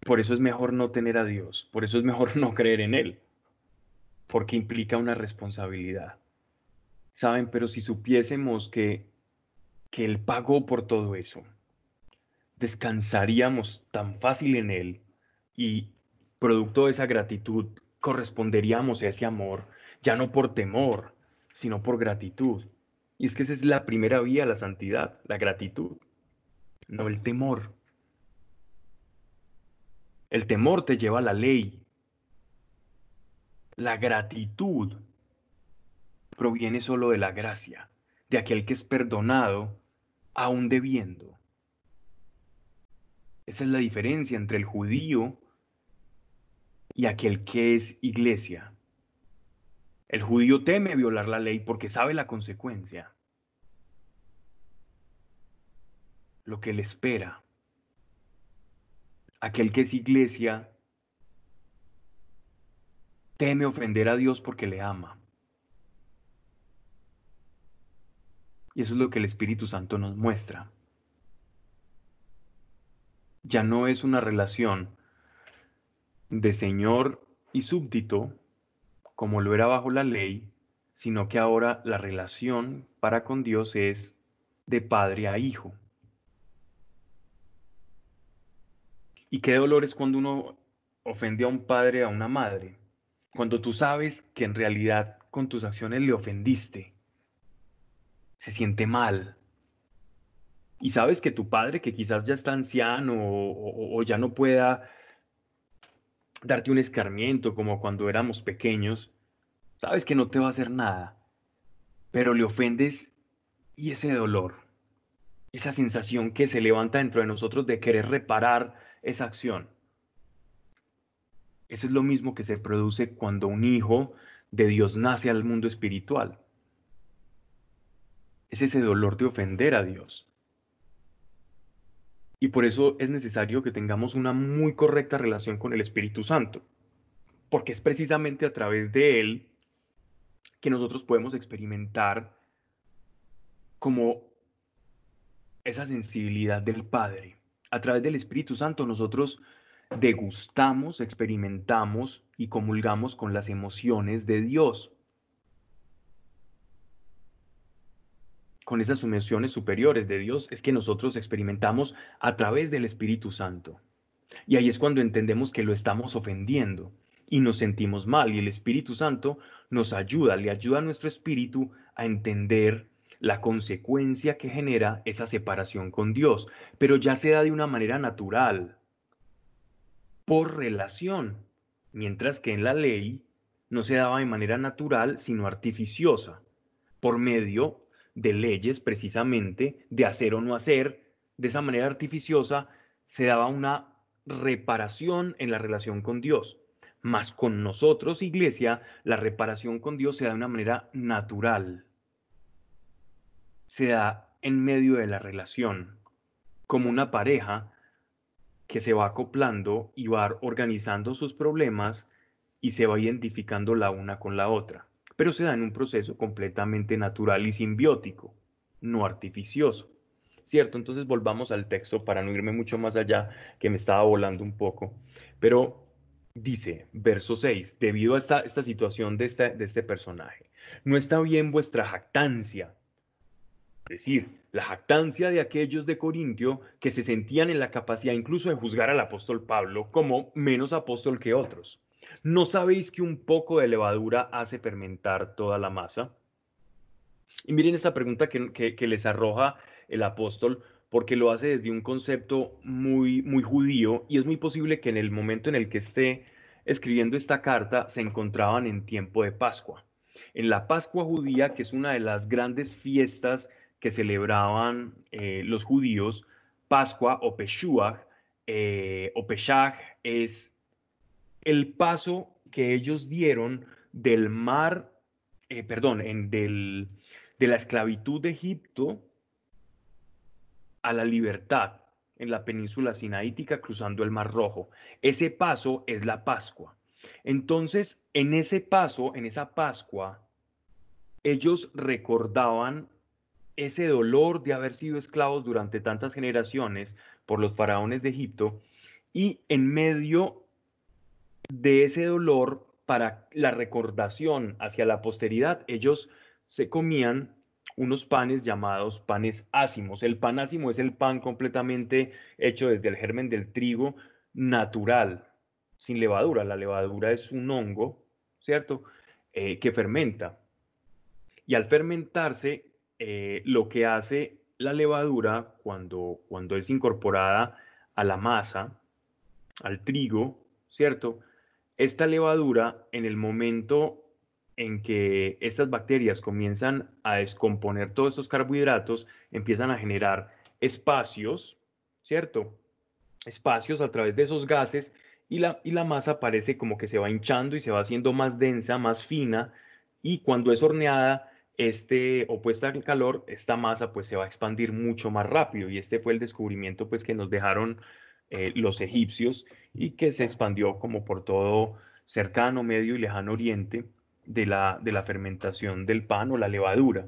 [0.00, 2.94] Por eso es mejor no tener a Dios, por eso es mejor no creer en
[2.94, 3.18] Él,
[4.26, 6.16] porque implica una responsabilidad.
[7.14, 9.06] Saben, pero si supiésemos que,
[9.90, 11.42] que Él pagó por todo eso,
[12.56, 15.00] descansaríamos tan fácil en Él
[15.56, 15.88] y
[16.38, 17.66] producto de esa gratitud
[18.00, 19.66] corresponderíamos a ese amor,
[20.02, 21.15] ya no por temor,
[21.56, 22.64] sino por gratitud.
[23.18, 25.96] Y es que esa es la primera vía a la santidad, la gratitud,
[26.86, 27.72] no el temor.
[30.30, 31.82] El temor te lleva a la ley.
[33.74, 34.94] La gratitud
[36.36, 37.88] proviene solo de la gracia,
[38.28, 39.80] de aquel que es perdonado
[40.34, 41.38] aún debiendo
[43.46, 45.38] Esa es la diferencia entre el judío
[46.92, 48.75] y aquel que es iglesia.
[50.08, 53.12] El judío teme violar la ley porque sabe la consecuencia,
[56.44, 57.42] lo que le espera.
[59.40, 60.70] Aquel que es iglesia
[63.36, 65.18] teme ofender a Dios porque le ama.
[68.74, 70.70] Y eso es lo que el Espíritu Santo nos muestra.
[73.42, 74.90] Ya no es una relación
[76.28, 78.32] de Señor y súbdito,
[79.16, 80.48] como lo era bajo la ley,
[80.94, 84.14] sino que ahora la relación para con Dios es
[84.66, 85.74] de padre a hijo.
[89.28, 90.56] Y qué dolor es cuando uno
[91.02, 92.78] ofende a un padre, a una madre,
[93.30, 96.96] cuando tú sabes que en realidad con tus acciones le ofendiste
[98.38, 99.36] se siente mal.
[100.80, 104.88] Y sabes que tu padre, que quizás ya está anciano o, ya no pueda
[106.42, 109.10] darte un escarmiento como cuando éramos pequeños,
[109.76, 111.18] sabes que no te va a hacer nada,
[112.10, 113.10] pero le ofendes
[113.74, 114.54] y ese dolor,
[115.52, 119.68] esa sensación que se levanta dentro de nosotros de querer reparar esa acción.
[121.68, 124.14] Eso es lo mismo que se produce cuando un hijo
[124.50, 126.38] de Dios nace al mundo espiritual
[128.50, 130.25] es ese dolor de ofender a Dios.
[132.46, 136.62] Y por eso es necesario que tengamos una muy correcta relación con el Espíritu Santo,
[137.50, 139.48] porque es precisamente a través de Él
[140.60, 142.38] que nosotros podemos experimentar
[143.80, 144.22] como
[145.64, 147.36] esa sensibilidad del Padre.
[147.72, 149.42] A través del Espíritu Santo nosotros
[149.98, 154.92] degustamos, experimentamos y comulgamos con las emociones de Dios.
[158.66, 163.78] Con esas sumisiones superiores de Dios es que nosotros experimentamos a través del Espíritu Santo.
[164.44, 166.90] Y ahí es cuando entendemos que lo estamos ofendiendo
[167.30, 169.38] y nos sentimos mal y el Espíritu Santo
[169.70, 172.88] nos ayuda, le ayuda a nuestro espíritu a entender
[173.20, 178.00] la consecuencia que genera esa separación con Dios, pero ya se da de una manera
[178.00, 178.78] natural,
[180.24, 181.36] por relación,
[181.92, 183.22] mientras que en la ley
[183.70, 186.40] no se daba de manera natural, sino artificiosa,
[186.98, 187.85] por medio
[188.16, 191.04] de leyes precisamente, de hacer o no hacer,
[191.36, 192.68] de esa manera artificiosa,
[193.06, 193.92] se daba una
[194.24, 196.58] reparación en la relación con Dios.
[197.02, 201.84] Mas con nosotros, iglesia, la reparación con Dios se da de una manera natural.
[203.66, 205.98] Se da en medio de la relación,
[206.66, 207.70] como una pareja
[208.66, 212.08] que se va acoplando y va organizando sus problemas
[212.60, 216.16] y se va identificando la una con la otra pero se da en un proceso
[216.16, 218.34] completamente natural y simbiótico,
[218.80, 219.90] no artificioso.
[220.44, 220.78] ¿Cierto?
[220.78, 224.56] Entonces volvamos al texto para no irme mucho más allá, que me estaba volando un
[224.56, 224.94] poco.
[225.40, 225.84] Pero
[226.34, 230.50] dice, verso 6, debido a esta, situación de este, de este personaje,
[230.84, 232.74] no está bien vuestra jactancia.
[233.88, 238.48] Es decir, la jactancia de aquellos de Corintio que se sentían en la capacidad incluso
[238.48, 241.80] de juzgar al apóstol Pablo como menos apóstol que otros.
[242.22, 246.10] ¿No sabéis que un poco de levadura hace fermentar toda la masa?
[247.44, 249.56] Y miren esta pregunta que, les arroja
[249.88, 254.80] el apóstol, porque lo hace desde un concepto muy, muy judío y es muy posible
[254.80, 256.24] que en el momento en el que esté
[256.64, 259.84] escribiendo esta carta se encontraban en tiempo de Pascua.
[260.34, 263.48] En la Pascua judía, que es una de las grandes fiestas
[263.80, 266.24] que celebraban eh, los judíos,
[266.68, 267.98] Pascua o Peshuach,
[268.46, 270.52] eh, o Peshach es
[271.46, 274.92] el paso que ellos dieron del mar,
[275.48, 276.88] eh, perdón, en del,
[277.38, 279.00] de la esclavitud de Egipto
[280.82, 281.82] a la libertad
[282.18, 284.70] en la península sinaítica cruzando el Mar Rojo.
[285.02, 286.74] Ese paso es la Pascua.
[287.22, 290.26] Entonces, en ese paso, en esa Pascua,
[291.22, 292.88] ellos recordaban
[293.54, 296.92] ese dolor de haber sido esclavos durante tantas generaciones
[297.24, 298.60] por los faraones de Egipto
[299.12, 300.45] y en medio
[301.48, 306.08] de ese dolor para la recordación hacia la posteridad, ellos
[306.48, 307.34] se comían
[307.76, 310.02] unos panes llamados panes ácimos.
[310.02, 313.96] El pan ácimo es el pan completamente hecho desde el germen del trigo
[314.32, 315.26] natural,
[315.76, 316.44] sin levadura.
[316.44, 318.02] La levadura es un hongo,
[318.40, 318.82] ¿cierto?
[319.32, 320.38] Eh, que fermenta.
[321.46, 322.64] Y al fermentarse,
[322.98, 327.58] eh, lo que hace la levadura cuando, cuando es incorporada
[327.94, 328.80] a la masa,
[329.62, 330.38] al trigo,
[330.70, 331.20] ¿cierto?
[331.78, 334.02] Esta levadura, en el momento
[334.56, 341.58] en que estas bacterias comienzan a descomponer todos estos carbohidratos, empiezan a generar espacios,
[342.02, 342.54] ¿cierto?
[343.26, 344.94] espacios a través de esos gases
[345.28, 348.12] y la, y la masa parece como que se va hinchando y se va haciendo
[348.12, 349.52] más densa, más fina,
[350.00, 354.72] y cuando es horneada, este, opuesta al calor, esta masa pues se va a expandir
[354.72, 357.80] mucho más rápido, y este fue el descubrimiento pues que nos dejaron
[358.30, 363.84] eh, los egipcios y que se expandió como por todo cercano, medio y lejano oriente
[364.24, 367.06] de la, de la fermentación del pan o la levadura.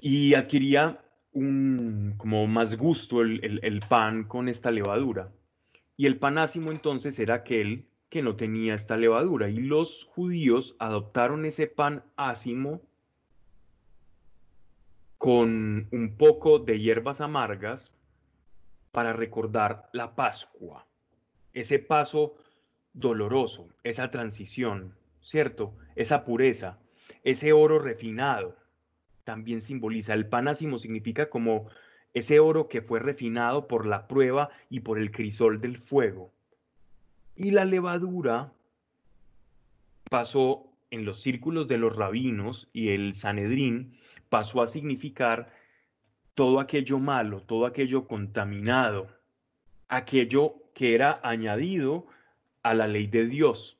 [0.00, 1.00] Y adquiría
[1.32, 5.30] un, como más gusto el, el pan con esta levadura.
[5.96, 9.48] Y el panásimo entonces era aquel que no tenía esta levadura.
[9.48, 12.82] Y los judíos adoptaron ese pan ácimo
[15.18, 17.90] con un poco de hierbas amargas
[18.96, 20.86] para recordar la Pascua,
[21.52, 22.38] ese paso
[22.94, 25.74] doloroso, esa transición, ¿cierto?
[25.96, 26.78] Esa pureza,
[27.22, 28.56] ese oro refinado,
[29.24, 30.14] también simboliza.
[30.14, 31.68] El panásimo significa como
[32.14, 36.32] ese oro que fue refinado por la prueba y por el crisol del fuego.
[37.36, 38.50] Y la levadura
[40.08, 43.98] pasó en los círculos de los rabinos y el Sanedrín,
[44.30, 45.52] pasó a significar
[46.36, 49.08] todo aquello malo, todo aquello contaminado,
[49.88, 52.06] aquello que era añadido
[52.62, 53.78] a la ley de Dios.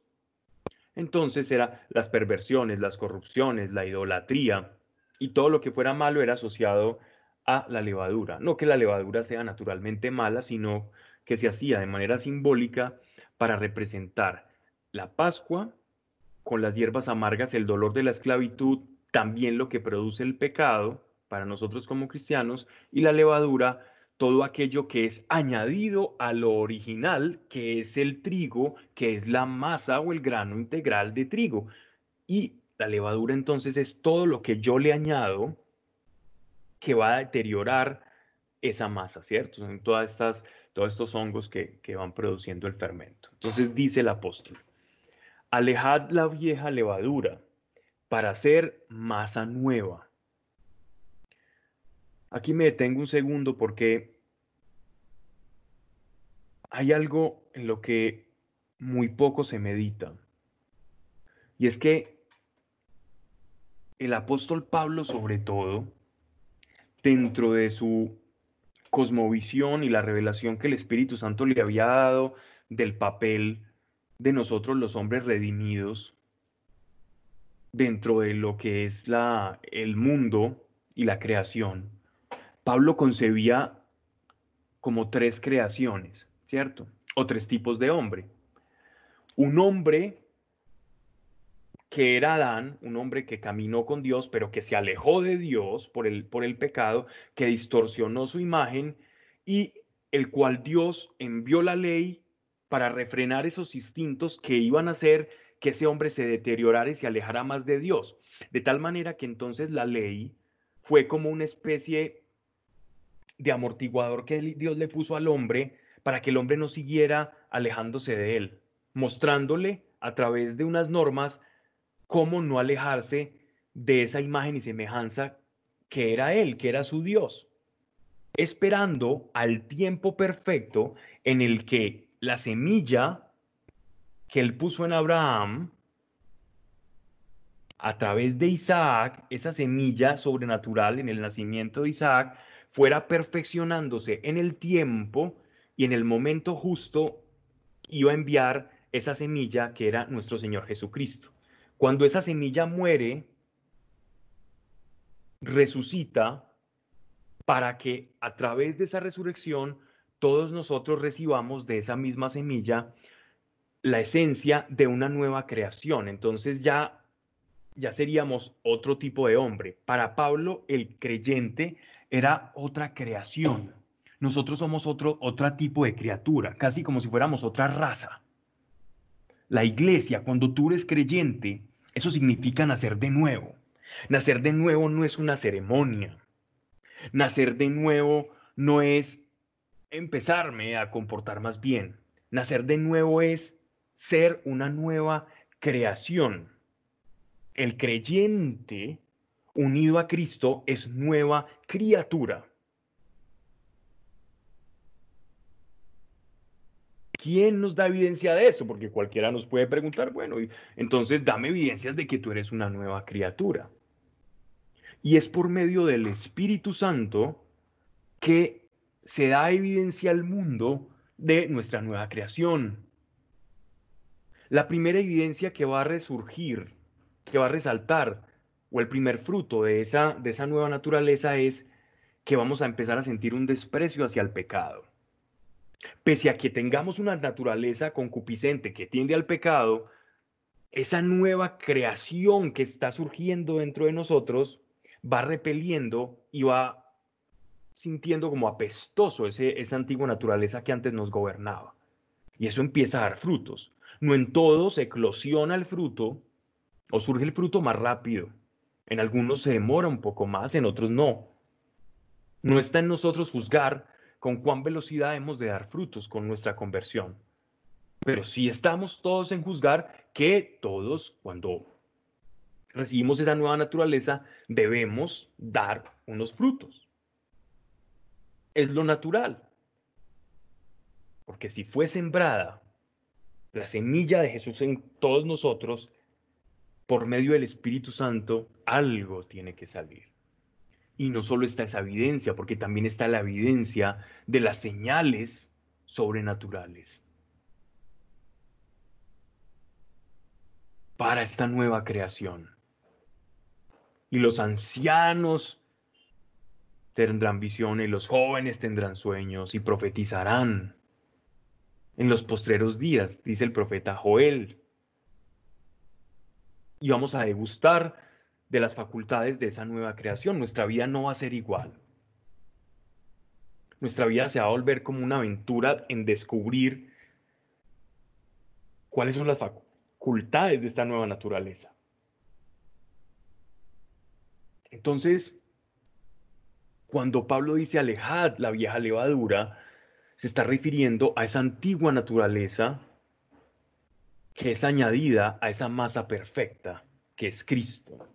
[0.97, 4.73] Entonces eran las perversiones, las corrupciones, la idolatría
[5.19, 6.99] y todo lo que fuera malo era asociado
[7.45, 8.39] a la levadura.
[8.41, 10.91] No que la levadura sea naturalmente mala, sino
[11.27, 12.95] que se hacía de manera simbólica
[13.37, 14.49] para representar
[14.93, 15.69] la Pascua
[16.43, 18.79] con las hierbas amargas, el dolor de la esclavitud,
[19.11, 23.85] también lo que produce el pecado para nosotros como cristianos, y la levadura,
[24.17, 29.45] todo aquello que es añadido a lo original, que es el trigo, que es la
[29.45, 31.69] masa o el grano integral de trigo.
[32.27, 35.57] Y la levadura entonces es todo lo que yo le añado
[36.79, 38.03] que va a deteriorar
[38.63, 39.57] esa masa, ¿cierto?
[39.57, 43.29] Son todas estas, todos estos hongos que, que van produciendo el fermento.
[43.33, 44.59] Entonces dice el apóstol,
[45.51, 47.41] alejad la vieja levadura
[48.09, 50.09] para hacer masa nueva.
[52.37, 54.15] Aquí me detengo un segundo porque
[56.69, 58.27] hay algo en lo que
[58.79, 60.13] muy poco se medita.
[61.59, 62.19] Y es que
[63.99, 65.91] el apóstol Pablo sobre todo,
[67.03, 68.19] dentro de su
[68.91, 72.35] cosmovisión y la revelación que el Espíritu Santo le había dado
[72.69, 73.63] del papel
[74.19, 76.15] de nosotros los hombres redimidos
[77.73, 80.63] dentro de lo que es la, el mundo
[80.95, 81.96] y la creación,
[82.67, 83.79] Pablo concebía
[84.81, 86.89] como tres creaciones, ¿cierto?
[87.15, 88.27] O tres tipos de hombre.
[89.37, 90.19] Un hombre
[91.91, 95.89] que era Adán, un hombre que caminó con Dios, pero que se alejó de Dios
[95.91, 97.07] por el, por el pecado,
[97.37, 98.97] que distorsionó su imagen
[99.45, 99.75] y
[100.11, 102.21] el cual Dios envió la ley
[102.69, 107.07] para refrenar esos instintos que iban a hacer que ese hombre se deteriorara y se
[107.07, 108.17] alejara más de Dios.
[108.51, 110.35] De tal manera que entonces la ley
[110.83, 112.26] fue como una especie
[113.39, 118.17] de amortiguador que Dios le puso al hombre para que el hombre no siguiera alejándose
[118.17, 118.61] de él,
[118.95, 121.41] mostrándole a través de unas normas
[122.07, 123.33] cómo no alejarse
[123.75, 125.37] de esa imagen y semejanza
[125.89, 127.47] que era Él, que era su Dios,
[128.37, 133.23] esperando al tiempo perfecto en el que la semilla
[134.29, 135.71] que Él puso en Abraham,
[137.79, 142.37] a través de Isaac, esa semilla sobrenatural en el nacimiento de Isaac,
[142.77, 145.35] fuera perfeccionándose en el tiempo
[145.77, 147.23] y en el momento justo
[147.89, 151.31] iba a enviar esa semilla que era nuestro Señor Jesucristo.
[151.79, 153.25] Cuando esa semilla muere,
[155.41, 156.53] resucita
[157.47, 159.79] para que a través de esa resurrección
[160.19, 162.93] todos nosotros recibamos de esa misma semilla
[163.81, 166.09] la esencia de una nueva creación.
[166.09, 167.01] Entonces ya
[167.75, 169.79] ya seríamos otro tipo de hombre.
[169.85, 171.77] Para Pablo el creyente
[172.11, 173.75] era otra creación.
[174.21, 178.21] Nosotros somos otro otro tipo de criatura, casi como si fuéramos otra raza.
[179.49, 181.63] La iglesia, cuando tú eres creyente,
[181.95, 183.55] eso significa nacer de nuevo.
[184.09, 186.19] Nacer de nuevo no es una ceremonia.
[187.13, 189.19] Nacer de nuevo no es
[189.91, 191.97] empezarme a comportar más bien.
[192.31, 193.55] Nacer de nuevo es
[193.97, 195.27] ser una nueva
[195.61, 196.49] creación.
[197.55, 198.99] El creyente
[199.57, 202.45] unido a Cristo es nueva criatura.
[207.13, 208.67] ¿Quién nos da evidencia de eso?
[208.67, 210.37] Porque cualquiera nos puede preguntar, bueno,
[210.77, 213.69] entonces dame evidencias de que tú eres una nueva criatura.
[215.03, 217.45] Y es por medio del Espíritu Santo
[218.21, 218.69] que
[219.05, 222.79] se da evidencia al mundo de nuestra nueva creación.
[224.49, 226.75] La primera evidencia que va a resurgir,
[227.25, 228.23] que va a resaltar,
[228.71, 231.67] o el primer fruto de esa, de esa nueva naturaleza es
[232.25, 234.85] que vamos a empezar a sentir un desprecio hacia el pecado.
[236.03, 239.87] Pese a que tengamos una naturaleza concupiscente que tiende al pecado,
[240.73, 244.61] esa nueva creación que está surgiendo dentro de nosotros
[245.11, 246.85] va repeliendo y va
[247.75, 251.75] sintiendo como apestoso ese, esa antigua naturaleza que antes nos gobernaba.
[252.39, 253.73] Y eso empieza a dar frutos.
[254.01, 256.21] No en todos eclosiona el fruto
[256.91, 258.29] o surge el fruto más rápido.
[258.87, 261.29] En algunos se demora un poco más, en otros no.
[262.43, 263.87] No está en nosotros juzgar
[264.19, 267.17] con cuán velocidad hemos de dar frutos con nuestra conversión.
[268.01, 271.67] Pero sí estamos todos en juzgar que todos, cuando
[272.69, 276.89] recibimos esa nueva naturaleza, debemos dar unos frutos.
[278.55, 279.43] Es lo natural.
[281.25, 282.63] Porque si fue sembrada
[283.53, 285.91] la semilla de Jesús en todos nosotros,
[286.87, 290.05] por medio del Espíritu Santo, algo tiene que salir.
[290.97, 295.51] Y no solo está esa evidencia, porque también está la evidencia de las señales
[295.85, 297.03] sobrenaturales.
[300.97, 302.51] Para esta nueva creación.
[304.09, 305.61] Y los ancianos
[306.95, 310.77] tendrán visiones, los jóvenes tendrán sueños y profetizarán.
[311.99, 314.59] En los postreros días, dice el profeta Joel.
[316.81, 317.97] Y vamos a degustar
[318.49, 320.39] de las facultades de esa nueva creación.
[320.39, 321.73] Nuestra vida no va a ser igual.
[323.81, 326.93] Nuestra vida se va a volver como una aventura en descubrir
[328.89, 331.73] cuáles son las facultades de esta nueva naturaleza.
[334.71, 335.35] Entonces,
[336.87, 339.59] cuando Pablo dice alejad la vieja levadura,
[340.17, 342.81] se está refiriendo a esa antigua naturaleza
[344.37, 346.85] que es añadida a esa masa perfecta
[347.17, 348.07] que es Cristo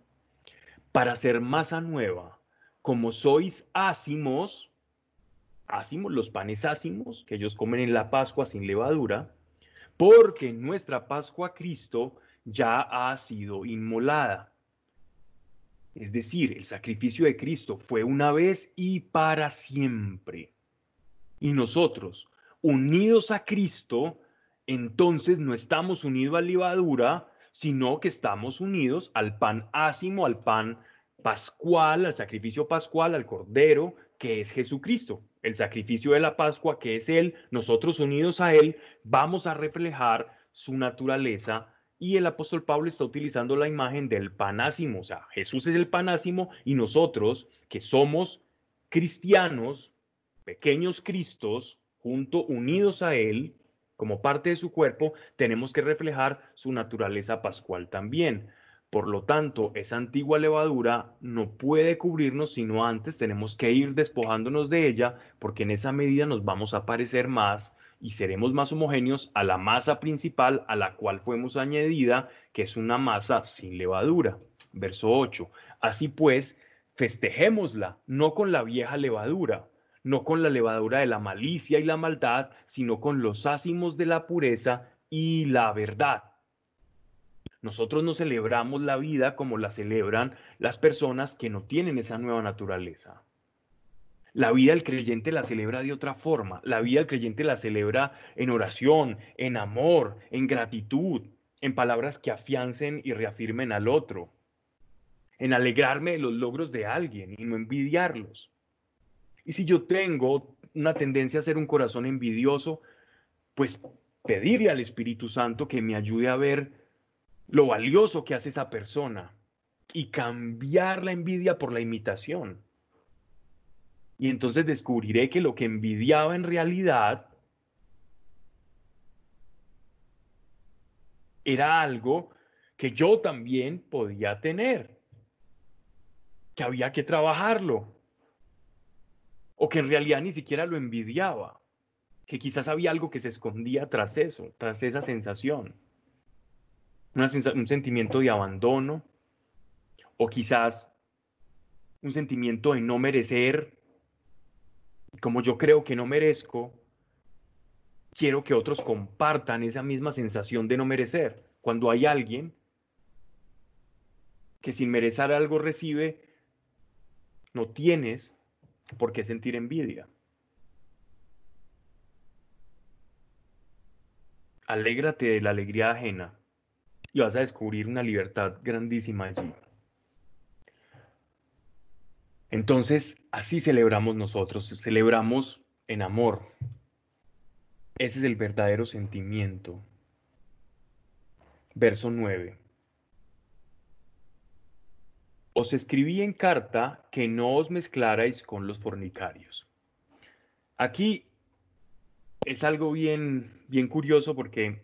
[0.92, 2.38] para ser masa nueva,
[2.80, 4.70] como sois ácimos,
[5.66, 9.34] ácimos, los panes ácimos que ellos comen en la Pascua sin levadura,
[9.96, 12.14] porque nuestra Pascua Cristo
[12.44, 14.52] ya ha sido inmolada.
[15.94, 20.52] Es decir, el sacrificio de Cristo fue una vez y para siempre.
[21.40, 22.28] Y nosotros,
[22.60, 24.18] unidos a Cristo,
[24.66, 30.78] entonces no estamos unidos a levadura, sino que estamos unidos al pan ácimo, al pan
[31.22, 35.22] pascual, al sacrificio pascual, al cordero, que es Jesucristo.
[35.42, 40.32] El sacrificio de la Pascua, que es Él, nosotros unidos a Él, vamos a reflejar
[40.52, 41.74] su naturaleza.
[41.98, 45.88] Y el apóstol Pablo está utilizando la imagen del panásimo, o sea, Jesús es el
[45.88, 48.40] panásimo y nosotros, que somos
[48.88, 49.92] cristianos,
[50.44, 53.54] pequeños Cristos, junto, unidos a Él,
[54.02, 58.48] como parte de su cuerpo, tenemos que reflejar su naturaleza pascual también.
[58.90, 64.68] Por lo tanto, esa antigua levadura no puede cubrirnos, sino antes tenemos que ir despojándonos
[64.70, 69.30] de ella, porque en esa medida nos vamos a parecer más y seremos más homogéneos
[69.34, 74.36] a la masa principal a la cual fuimos añadida, que es una masa sin levadura.
[74.72, 75.48] Verso 8.
[75.80, 76.58] Así pues,
[76.96, 79.68] festejémosla, no con la vieja levadura,
[80.04, 84.06] no con la levadura de la malicia y la maldad, sino con los ácimos de
[84.06, 86.24] la pureza y la verdad.
[87.60, 92.42] Nosotros no celebramos la vida como la celebran las personas que no tienen esa nueva
[92.42, 93.22] naturaleza.
[94.32, 96.60] La vida del creyente la celebra de otra forma.
[96.64, 101.22] La vida del creyente la celebra en oración, en amor, en gratitud,
[101.60, 104.32] en palabras que afiancen y reafirmen al otro,
[105.38, 108.51] en alegrarme de los logros de alguien y no envidiarlos.
[109.44, 112.80] Y si yo tengo una tendencia a ser un corazón envidioso,
[113.54, 113.78] pues
[114.24, 116.72] pedirle al Espíritu Santo que me ayude a ver
[117.48, 119.32] lo valioso que hace esa persona
[119.92, 122.62] y cambiar la envidia por la imitación.
[124.18, 127.26] Y entonces descubriré que lo que envidiaba en realidad
[131.44, 132.30] era algo
[132.76, 134.98] que yo también podía tener,
[136.54, 137.92] que había que trabajarlo
[139.64, 141.60] o que en realidad ni siquiera lo envidiaba,
[142.26, 145.76] que quizás había algo que se escondía tras eso, tras esa sensación.
[147.14, 149.04] un sentimiento de abandono,
[150.16, 150.84] o quizás
[152.00, 153.78] un sentimiento de no merecer,
[155.20, 156.74] como yo creo que no merezco,
[158.16, 161.40] quiero que otros compartan esa misma sensación de no merecer.
[161.60, 162.52] Cuando hay alguien
[164.60, 166.20] que sin merecer algo recibe,
[167.54, 168.32] no tienes
[168.98, 170.06] ¿Por qué sentir envidia?
[174.72, 176.32] alégrate de la alegría ajena
[177.12, 179.52] y vas a descubrir una libertad grandísima allí.
[182.50, 186.42] Entonces, así celebramos nosotros, celebramos en amor.
[187.98, 189.82] Ese es el verdadero sentimiento.
[191.74, 192.61] Verso 9.
[195.54, 199.66] Os escribí en carta que no os mezclarais con los fornicarios.
[200.78, 201.26] Aquí
[202.46, 204.82] es algo bien, bien curioso porque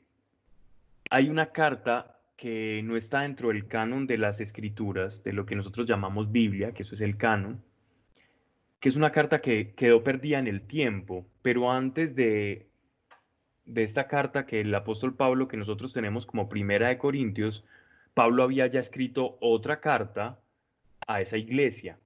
[1.10, 5.56] hay una carta que no está dentro del canon de las escrituras, de lo que
[5.56, 7.62] nosotros llamamos Biblia, que eso es el canon,
[8.78, 12.68] que es una carta que quedó perdida en el tiempo, pero antes de,
[13.64, 17.64] de esta carta que el apóstol Pablo, que nosotros tenemos como primera de Corintios,
[18.14, 20.38] Pablo había ya escrito otra carta
[21.08, 21.98] a esa iglesia.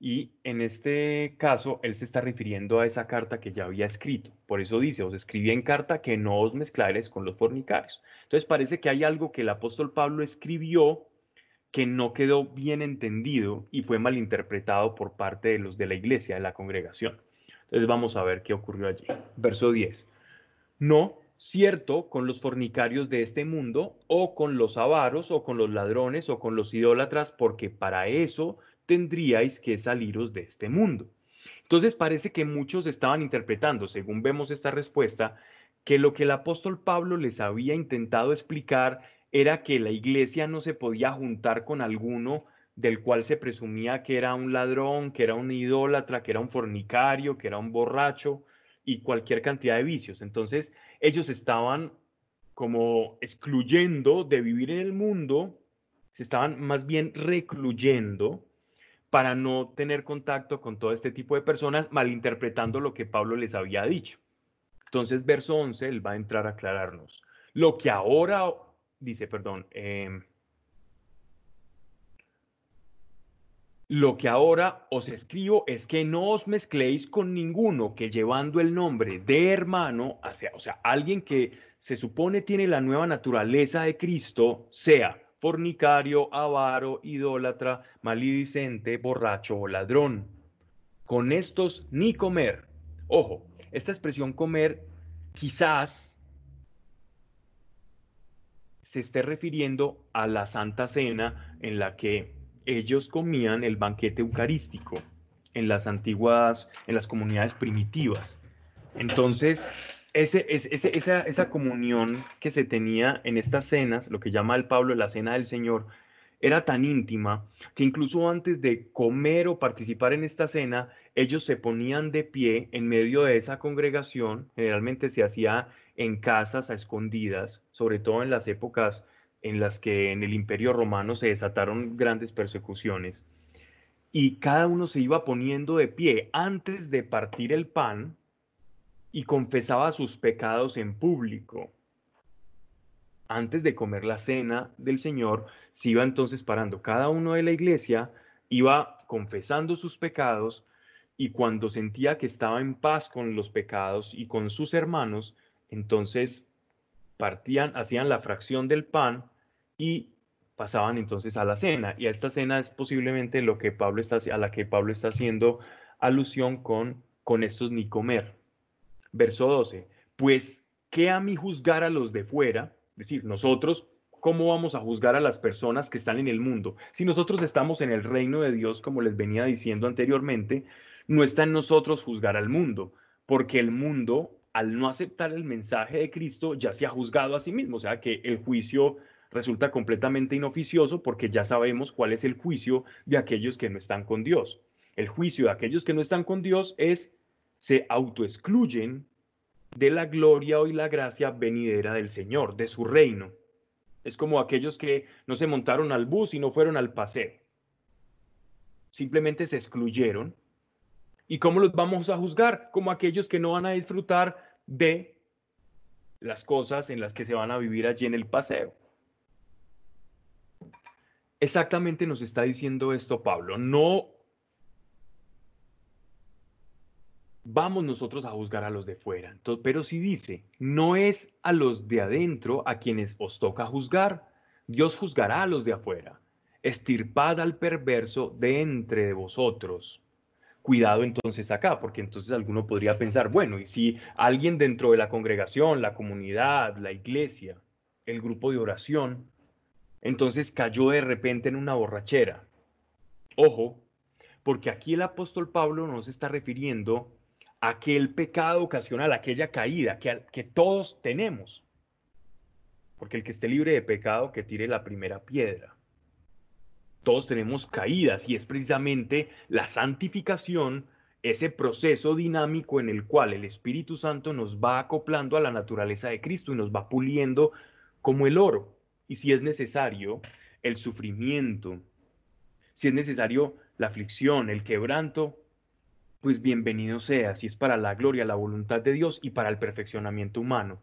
[0.00, 4.30] Y en este caso, él se está refiriendo a esa carta que ya había escrito.
[4.46, 8.02] Por eso dice, os escribí en carta que no os mezclares con los fornicarios.
[8.24, 11.06] Entonces parece que hay algo que el apóstol Pablo escribió
[11.70, 16.36] que no quedó bien entendido y fue malinterpretado por parte de los de la iglesia,
[16.36, 17.20] de la congregación.
[17.64, 19.06] Entonces vamos a ver qué ocurrió allí.
[19.36, 20.06] Verso 10.
[20.78, 25.70] No, cierto, con los fornicarios de este mundo, o con los avaros, o con los
[25.70, 31.06] ladrones, o con los idólatras, porque para eso tendríais que saliros de este mundo.
[31.62, 35.36] Entonces parece que muchos estaban interpretando, según vemos esta respuesta,
[35.84, 39.00] que lo que el apóstol Pablo les había intentado explicar
[39.32, 42.44] era que la iglesia no se podía juntar con alguno
[42.76, 46.48] del cual se presumía que era un ladrón, que era un idólatra, que era un
[46.48, 48.42] fornicario, que era un borracho
[48.84, 50.22] y cualquier cantidad de vicios.
[50.22, 50.72] Entonces
[51.04, 51.92] ellos estaban
[52.54, 55.60] como excluyendo de vivir en el mundo,
[56.12, 58.42] se estaban más bien recluyendo
[59.10, 63.54] para no tener contacto con todo este tipo de personas, malinterpretando lo que Pablo les
[63.54, 64.18] había dicho.
[64.86, 67.20] Entonces, verso 11, él va a entrar a aclararnos.
[67.52, 68.50] Lo que ahora,
[68.98, 70.24] dice, perdón, em,
[73.88, 78.74] lo que ahora os escribo es que no os mezcléis con ninguno que llevando el
[78.74, 83.96] nombre de hermano, hacia, o sea, alguien que se supone tiene la nueva naturaleza de
[83.98, 90.26] Cristo, sea fornicario, avaro, idólatra, malidicente, borracho o ladrón.
[91.04, 92.64] Con estos ni comer.
[93.08, 94.86] Ojo, esta expresión comer
[95.34, 96.16] quizás
[98.84, 102.32] se esté refiriendo a la Santa Cena en la que
[102.66, 105.02] ellos comían el banquete eucarístico
[105.54, 108.36] en las antiguas, en las comunidades primitivas.
[108.96, 109.68] Entonces,
[110.12, 114.94] ese, esa, esa comunión que se tenía en estas cenas, lo que llama el Pablo
[114.94, 115.86] la cena del Señor,
[116.40, 121.56] era tan íntima que incluso antes de comer o participar en esta cena, ellos se
[121.56, 127.62] ponían de pie en medio de esa congregación, generalmente se hacía en casas a escondidas,
[127.72, 129.04] sobre todo en las épocas
[129.44, 133.22] en las que en el imperio romano se desataron grandes persecuciones,
[134.10, 138.16] y cada uno se iba poniendo de pie antes de partir el pan,
[139.12, 141.70] y confesaba sus pecados en público.
[143.28, 147.52] Antes de comer la cena del Señor, se iba entonces parando cada uno de la
[147.52, 148.10] iglesia,
[148.48, 150.64] iba confesando sus pecados
[151.16, 155.36] y cuando sentía que estaba en paz con los pecados y con sus hermanos,
[155.68, 156.44] entonces
[157.18, 159.24] partían, hacían la fracción del pan
[159.76, 160.10] y
[160.56, 161.94] pasaban entonces a la cena.
[161.98, 165.08] Y a esta cena es posiblemente lo que Pablo está, a la que Pablo está
[165.08, 165.60] haciendo
[165.98, 168.34] alusión con, con estos ni comer.
[169.12, 172.72] Verso 12, pues, ¿qué a mí juzgar a los de fuera?
[172.92, 176.76] Es decir, nosotros, ¿cómo vamos a juzgar a las personas que están en el mundo?
[176.92, 180.64] Si nosotros estamos en el reino de Dios, como les venía diciendo anteriormente,
[181.06, 182.92] no está en nosotros juzgar al mundo,
[183.26, 187.40] porque el mundo, al no aceptar el mensaje de Cristo, ya se ha juzgado a
[187.40, 188.96] sí mismo, o sea que el juicio
[189.34, 194.04] resulta completamente inoficioso porque ya sabemos cuál es el juicio de aquellos que no están
[194.04, 194.60] con Dios.
[194.96, 197.10] El juicio de aquellos que no están con Dios es
[197.58, 199.06] se autoexcluyen
[199.76, 203.32] de la gloria y la gracia venidera del Señor, de su reino.
[204.04, 207.32] Es como aquellos que no se montaron al bus y no fueron al paseo.
[208.92, 210.36] Simplemente se excluyeron.
[211.26, 212.70] ¿Y cómo los vamos a juzgar?
[212.70, 215.16] Como aquellos que no van a disfrutar de
[216.20, 218.74] las cosas en las que se van a vivir allí en el paseo.
[221.44, 223.58] Exactamente nos está diciendo esto Pablo.
[223.58, 224.06] No
[227.44, 229.36] vamos nosotros a juzgar a los de fuera.
[229.62, 234.26] pero si dice, no es a los de adentro a quienes os toca juzgar,
[234.68, 236.18] Dios juzgará a los de afuera.
[236.62, 240.00] Estirpad al perverso de entre vosotros.
[240.62, 245.10] cuidado entonces acá, porque entonces alguno podría pensar, bueno, y si alguien dentro de la
[245.10, 247.58] congregación, la comunidad, la iglesia,
[248.06, 249.26] el grupo de oración,
[250.04, 252.44] entonces cayó de repente en una borrachera.
[253.36, 253.80] Ojo,
[254.44, 257.10] porque aquí el apóstol Pablo no se está refiriendo
[257.60, 261.64] a aquel pecado ocasional, aquella caída que todos tenemos.
[262.98, 265.74] Porque el que esté libre de pecado, que tire la primera piedra.
[267.02, 270.86] Todos tenemos caídas y es precisamente la santificación,
[271.22, 276.10] ese proceso dinámico en el cual el Espíritu Santo nos va acoplando a la naturaleza
[276.10, 277.52] de Cristo y nos va puliendo
[278.02, 278.73] como el oro.
[279.06, 280.20] Y si es necesario,
[280.62, 281.80] el sufrimiento,
[282.74, 285.36] si es necesario la aflicción, el quebranto,
[286.20, 289.58] pues bienvenido sea, si es para la gloria, la voluntad de Dios y para el
[289.58, 290.80] perfeccionamiento humano.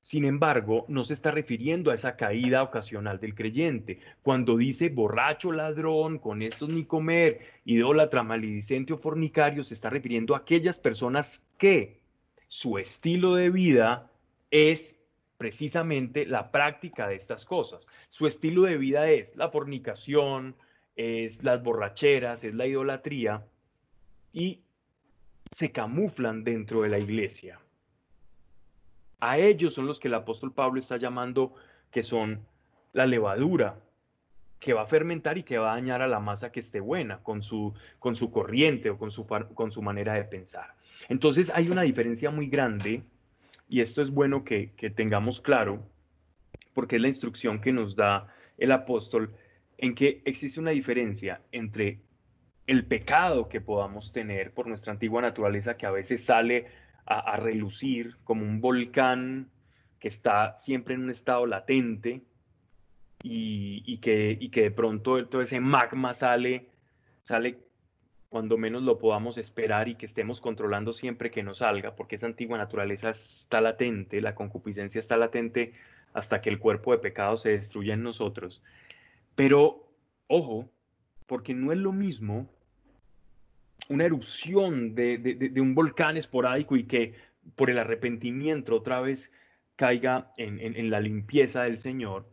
[0.00, 4.00] Sin embargo, no se está refiriendo a esa caída ocasional del creyente.
[4.22, 10.34] Cuando dice borracho, ladrón, con estos ni comer, idólatra, maledicente o fornicario, se está refiriendo
[10.34, 12.00] a aquellas personas que
[12.48, 14.10] su estilo de vida
[14.50, 14.96] es
[15.40, 17.86] precisamente la práctica de estas cosas.
[18.10, 20.54] Su estilo de vida es la fornicación,
[20.96, 23.46] es las borracheras, es la idolatría
[24.34, 24.60] y
[25.50, 27.58] se camuflan dentro de la iglesia.
[29.18, 31.54] A ellos son los que el apóstol Pablo está llamando
[31.90, 32.46] que son
[32.92, 33.78] la levadura
[34.58, 37.22] que va a fermentar y que va a dañar a la masa que esté buena
[37.22, 40.74] con su, con su corriente o con su, con su manera de pensar.
[41.08, 43.04] Entonces hay una diferencia muy grande
[43.70, 45.80] y esto es bueno que, tengamos claro
[46.74, 48.26] porque es la instrucción que nos da
[48.58, 49.32] el apóstol
[49.78, 52.00] en que existe una diferencia entre
[52.66, 56.66] el pecado que podamos tener por nuestra antigua naturaleza que a veces sale
[57.06, 59.48] a, relucir como un volcán
[59.98, 62.22] que está siempre en un estado latente
[63.22, 66.68] y, que, que, de pronto todo ese magma sale,
[67.24, 67.58] sale
[68.30, 72.26] cuando menos lo podamos esperar y que estemos controlando siempre que no salga, porque esa
[72.26, 75.74] antigua naturaleza está latente, la concupiscencia está latente
[76.14, 78.62] hasta que el cuerpo de pecado se destruya en nosotros.
[79.34, 79.84] Pero,
[80.28, 80.70] ojo,
[81.26, 82.48] porque no es lo mismo
[83.88, 87.14] una erupción de, un volcán esporádico y que
[87.56, 89.32] por el arrepentimiento otra vez
[89.74, 92.26] caiga en, la limpieza del Señor,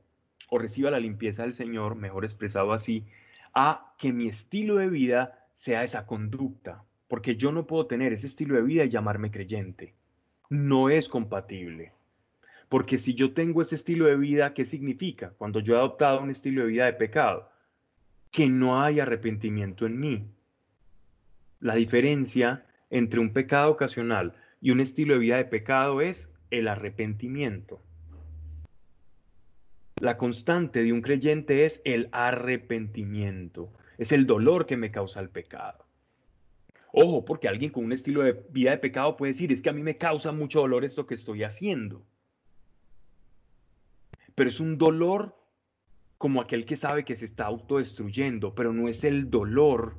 [0.50, 3.06] o reciba la limpieza del Señor, mejor expresado así,
[3.56, 8.28] a que mi estilo de vida sea esa conducta, porque yo no puedo tener ese
[8.28, 9.96] estilo de vida y llamarme creyente.
[10.50, 11.92] No es compatible.
[12.70, 15.34] Porque si yo tengo ese estilo de vida, ¿qué significa?
[15.38, 17.50] Cuando yo he adoptado un estilo de vida de pecado,
[18.32, 20.28] que no hay arrepentimiento en mí,
[21.60, 26.68] la diferencia entre un pecado ocasional y un estilo de vida de pecado es el
[26.68, 27.82] arrepentimiento.
[30.00, 35.30] La constante de un creyente es el arrepentimiento, es el dolor que me causa el
[35.30, 35.86] pecado.
[36.92, 39.74] Ojo, porque alguien con un estilo de vida de pecado puede decir, es que a
[39.74, 42.04] mí me causa mucho dolor esto que estoy haciendo.
[44.36, 45.36] Pero es un dolor
[46.18, 49.96] como aquel que sabe que se está autodestruyendo, pero no es el dolor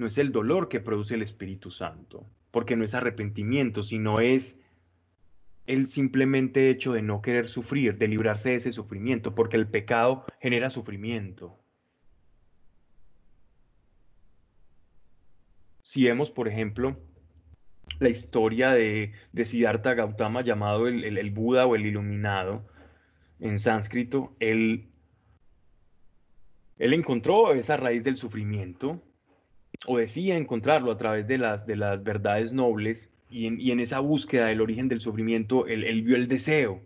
[0.00, 4.56] no es el dolor que produce el Espíritu Santo, porque no es arrepentimiento, sino es
[5.66, 10.24] el simplemente hecho de no querer sufrir, de librarse de ese sufrimiento, porque el pecado
[10.40, 11.59] genera sufrimiento.
[15.90, 16.96] Si vemos, por ejemplo,
[17.98, 22.64] la historia de, de Siddhartha Gautama, llamado el, el Buda o el Iluminado,
[23.40, 24.86] en sánscrito, él,
[26.78, 29.02] él encontró esa raíz del sufrimiento
[29.84, 34.46] o decía encontrarlo a través de las, de las verdades nobles y en, esa búsqueda
[34.46, 36.82] del origen del sufrimiento, él, vio el deseo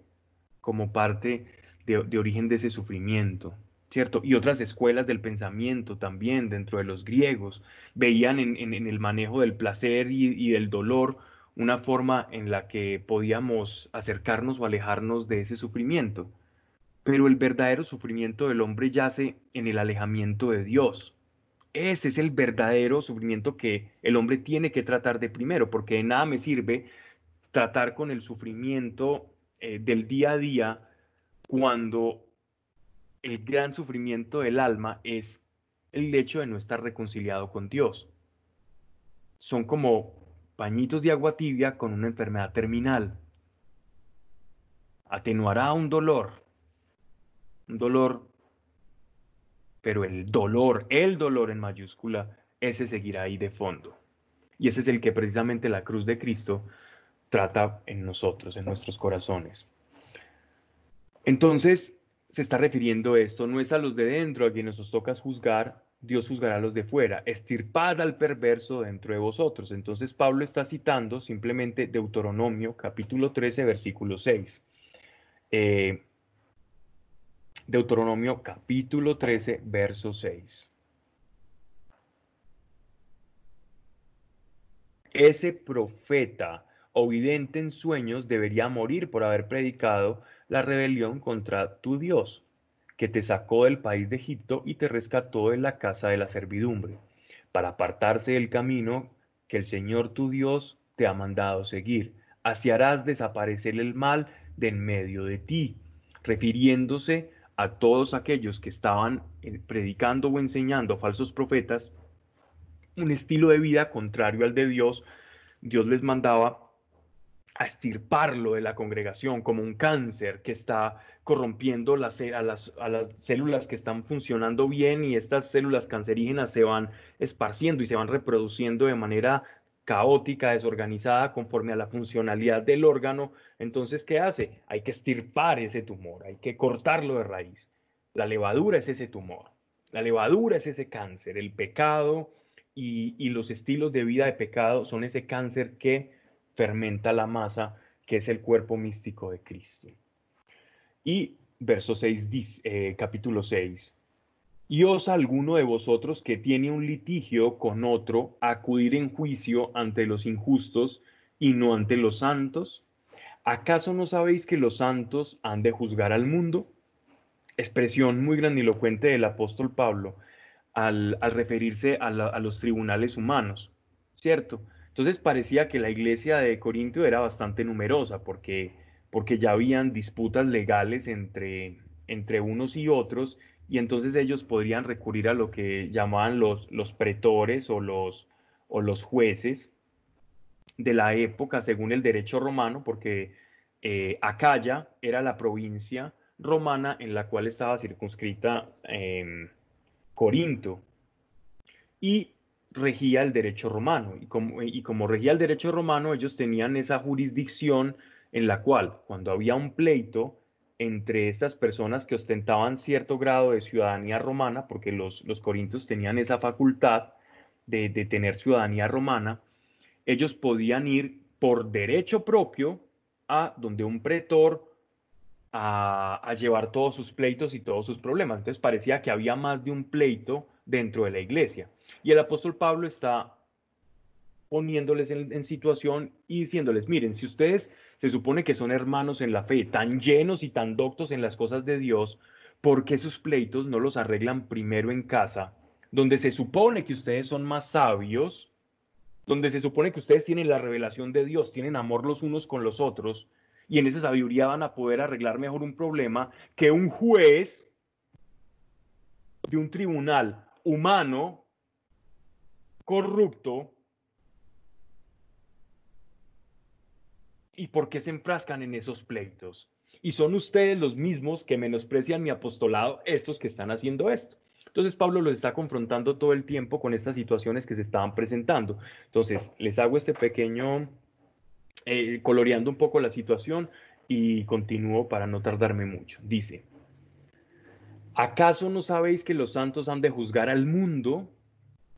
[0.62, 1.44] como parte
[1.84, 3.52] de, origen de ese sufrimiento,
[3.94, 4.20] ¿cierto?
[4.24, 7.62] Y otras escuelas del pensamiento también dentro de los griegos
[7.94, 11.16] veían en, el manejo del placer y, del dolor
[11.54, 16.28] una forma en la que podíamos acercarnos o alejarnos de ese sufrimiento.
[17.04, 21.14] Pero el verdadero sufrimiento del hombre yace en el alejamiento de Dios,
[21.72, 26.02] ese es el verdadero sufrimiento que el hombre tiene que tratar de primero, porque de
[26.02, 26.86] nada me sirve
[27.52, 29.26] tratar con el sufrimiento
[29.60, 30.80] eh, del día a día
[31.46, 32.23] cuando
[33.24, 35.40] el gran sufrimiento del alma es
[35.92, 38.06] el hecho de no estar reconciliado con Dios.
[39.38, 40.14] Son como
[40.56, 43.18] pañitos de agua tibia con una enfermedad terminal.
[45.08, 46.44] Atenuará un dolor,
[47.66, 48.28] un dolor
[49.80, 53.98] pero el dolor, el dolor en mayúscula, ese seguirá ahí de fondo.
[54.58, 56.66] Y ese es el que precisamente la cruz de Cristo
[57.28, 59.66] trata en nosotros, en nuestros corazones.
[61.26, 61.92] Entonces,
[62.34, 65.84] se está refiriendo esto, no es a los de dentro a quienes nos toca juzgar,
[66.00, 69.70] Dios juzgará a los de fuera, estirpad al perverso dentro de vosotros.
[69.70, 74.60] Entonces Pablo está citando simplemente Deuteronomio capítulo 13, versículo 6.
[75.52, 76.02] Eh,
[77.68, 80.68] Deuteronomio capítulo 13, verso 6.
[85.12, 90.24] Ese profeta o vidente en sueños debería morir por haber predicado
[90.54, 92.44] la rebelión contra tu Dios
[92.96, 96.28] que te sacó del país de Egipto y te rescató de la casa de la
[96.28, 96.96] servidumbre,
[97.50, 99.10] para apartarse del camino
[99.48, 102.14] que el Señor tu Dios te ha mandado seguir.
[102.44, 105.76] Así harás desaparecer el mal de en medio de ti,
[106.22, 111.90] refiriéndose a todos aquellos que estaban eh, predicando o enseñando falsos profetas
[112.96, 115.02] un estilo de vida contrario al de Dios,
[115.60, 116.63] Dios les mandaba
[117.54, 122.72] a estirparlo de la congregación como un cáncer que está corrompiendo las, a, las,
[123.20, 126.90] células que están funcionando bien y estas células cancerígenas se van
[127.20, 129.44] esparciendo y se van reproduciendo de manera
[129.84, 133.32] caótica, desorganizada, conforme a la funcionalidad del órgano.
[133.58, 134.60] Entonces, ¿qué hace?
[134.66, 137.70] Hay que estirpar ese tumor, hay que cortarlo de raíz.
[138.14, 139.50] La levadura es ese tumor,
[139.92, 142.30] la levadura es ese cáncer, el pecado
[142.76, 146.10] y los estilos de vida de pecado son ese cáncer que
[146.54, 147.76] fermenta la masa,
[148.06, 149.88] que es el cuerpo místico de Cristo.
[151.04, 153.94] Y verso 6, eh, capítulo 6.
[154.68, 160.06] ¿Y os alguno de vosotros que tiene un litigio con otro acudir en juicio ante
[160.06, 161.02] los injustos
[161.38, 162.82] y no ante los santos?
[163.44, 166.66] ¿Acaso no sabéis que los santos han de juzgar al mundo?
[167.58, 170.16] Expresión muy grandilocuente del apóstol Pablo
[170.72, 173.70] al, referirse a, a los tribunales humanos,
[174.14, 174.62] ¿cierto?
[174.96, 178.70] Entonces parecía que la iglesia de Corintio era bastante numerosa porque,
[179.10, 183.36] porque ya habían disputas legales entre, entre unos y otros
[183.68, 188.28] y entonces ellos podrían recurrir a lo que llamaban los, los pretores o los,
[188.68, 189.68] o los jueces
[190.78, 193.32] de la época según el derecho romano, porque
[193.82, 199.50] eh, Acaya era la provincia romana en la cual estaba circunscrita eh,
[200.14, 200.80] Corinto.
[202.00, 202.33] Y
[202.74, 204.14] regía el derecho romano.
[204.20, 207.96] Y como, y como regía el derecho romano, ellos tenían esa jurisdicción
[208.32, 210.38] en la cual, cuando había un pleito
[210.78, 216.18] entre estas personas que ostentaban cierto grado de ciudadanía romana, porque los, los corintios tenían
[216.18, 217.14] esa facultad
[217.66, 219.40] de, tener ciudadanía romana,
[220.06, 222.80] ellos podían ir por derecho propio
[223.28, 224.70] a donde un pretor
[225.52, 228.38] a, llevar todos sus pleitos y todos sus problemas.
[228.38, 231.68] Entonces parecía que había más de un pleito dentro de la iglesia.
[232.02, 233.34] Y el apóstol Pablo está
[234.48, 239.44] poniéndoles en, situación y diciéndoles, miren, si ustedes se supone que son hermanos en la
[239.44, 242.18] fe, tan llenos y tan doctos en las cosas de Dios,
[242.60, 245.54] ¿por qué sus pleitos no los arreglan primero en casa,
[245.90, 248.50] donde se supone que ustedes son más sabios,
[249.26, 252.62] donde se supone que ustedes tienen la revelación de Dios, tienen amor los unos con
[252.62, 253.26] los otros,
[253.68, 257.66] y en esa sabiduría van a poder arreglar mejor un problema que un juez
[259.48, 261.44] de un tribunal humano
[262.84, 263.70] corrupto
[267.56, 269.68] y por qué se enfrascan en esos pleitos.
[270.02, 274.36] Y son ustedes los mismos que menosprecian mi apostolado, estos que están haciendo esto.
[274.66, 278.78] Entonces Pablo los está confrontando todo el tiempo con estas situaciones que se estaban presentando.
[279.06, 280.88] Entonces les hago este pequeño,
[281.86, 283.70] eh, coloreando un poco la situación
[284.08, 286.18] y continúo para no tardarme mucho.
[286.24, 286.64] Dice,
[288.14, 291.30] ¿acaso no sabéis que los santos han de juzgar al mundo?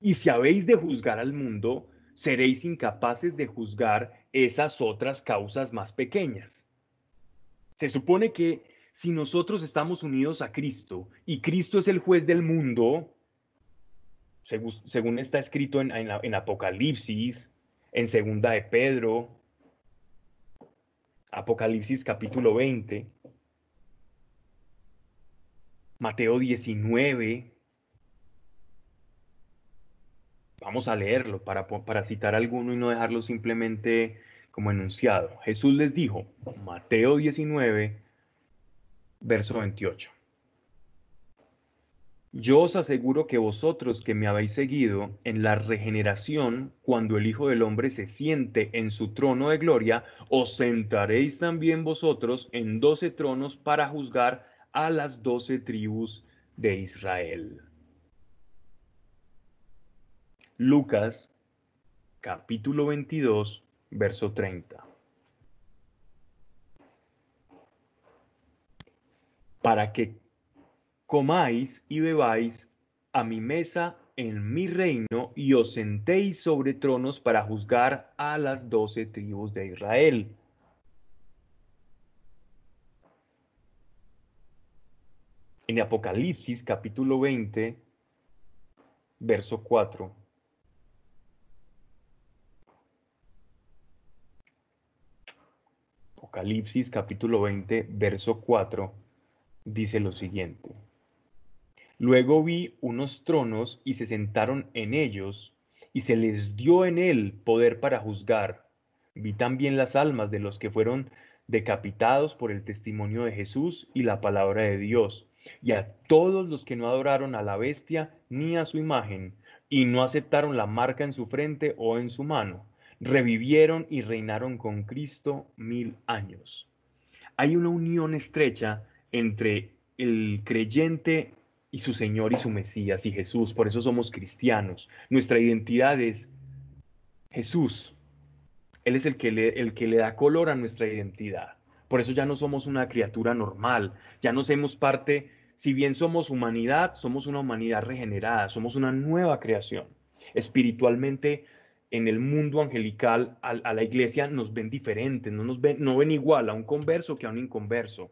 [0.00, 5.92] Y si habéis de juzgar al mundo, seréis incapaces de juzgar esas otras causas más
[5.92, 6.66] pequeñas.
[7.76, 8.62] Se supone que
[8.92, 13.12] si nosotros estamos unidos a Cristo y Cristo es el juez del mundo,
[14.42, 17.50] según, está escrito en, en Apocalipsis,
[17.92, 19.28] en Segunda de Pedro,
[21.32, 23.06] Apocalipsis capítulo 20,
[25.98, 27.56] Mateo 19,
[30.62, 34.20] Vamos a leerlo para, para citar alguno y no dejarlo simplemente
[34.50, 35.36] como enunciado.
[35.44, 36.24] Jesús les dijo,
[36.64, 37.96] Mateo 19,
[39.20, 40.10] verso 28.
[42.32, 47.48] Yo os aseguro que vosotros que me habéis seguido en la regeneración, cuando el Hijo
[47.48, 53.10] del Hombre se siente en su trono de gloria, os sentaréis también vosotros en doce
[53.10, 54.46] tronos para juzgar
[54.76, 56.22] a las doce tribus
[56.58, 57.62] de Israel.
[60.58, 61.30] Lucas
[62.20, 64.84] capítulo 22, verso 30.
[69.62, 70.14] Para que
[71.06, 72.70] comáis y bebáis
[73.14, 78.68] a mi mesa en mi reino y os sentéis sobre tronos para juzgar a las
[78.68, 80.36] doce tribus de Israel.
[85.68, 87.76] En Apocalipsis capítulo 20,
[89.18, 90.12] verso 4.
[96.18, 98.94] Apocalipsis capítulo 20, verso 4,
[99.64, 100.70] dice lo siguiente.
[101.98, 105.52] Luego vi unos tronos y se sentaron en ellos,
[105.92, 108.68] y se les dio en él poder para juzgar.
[109.16, 111.10] Vi también las almas de los que fueron
[111.48, 115.26] decapitados por el testimonio de Jesús y la palabra de Dios,
[115.62, 119.34] y a todos los que no adoraron a la bestia ni a su imagen,
[119.68, 122.64] y no aceptaron la marca en su frente o en su mano,
[123.00, 126.68] revivieron y reinaron con Cristo mil años.
[127.36, 131.32] Hay una unión estrecha entre el creyente
[131.70, 133.52] y su Señor y su Mesías y Jesús.
[133.52, 134.88] Por eso somos cristianos.
[135.10, 136.28] Nuestra identidad es
[137.30, 137.94] Jesús.
[138.84, 141.56] Él es el que, le, el que le da color a nuestra identidad.
[141.88, 143.92] Por eso ya no somos una criatura normal,
[144.22, 149.40] ya no somos parte, si bien somos humanidad, somos una humanidad regenerada, somos una nueva
[149.40, 149.86] creación.
[150.34, 151.44] Espiritualmente,
[151.90, 156.10] en el mundo angelical, a, la iglesia nos ven diferentes, no nos ven, no ven
[156.10, 158.10] igual a un converso que a un inconverso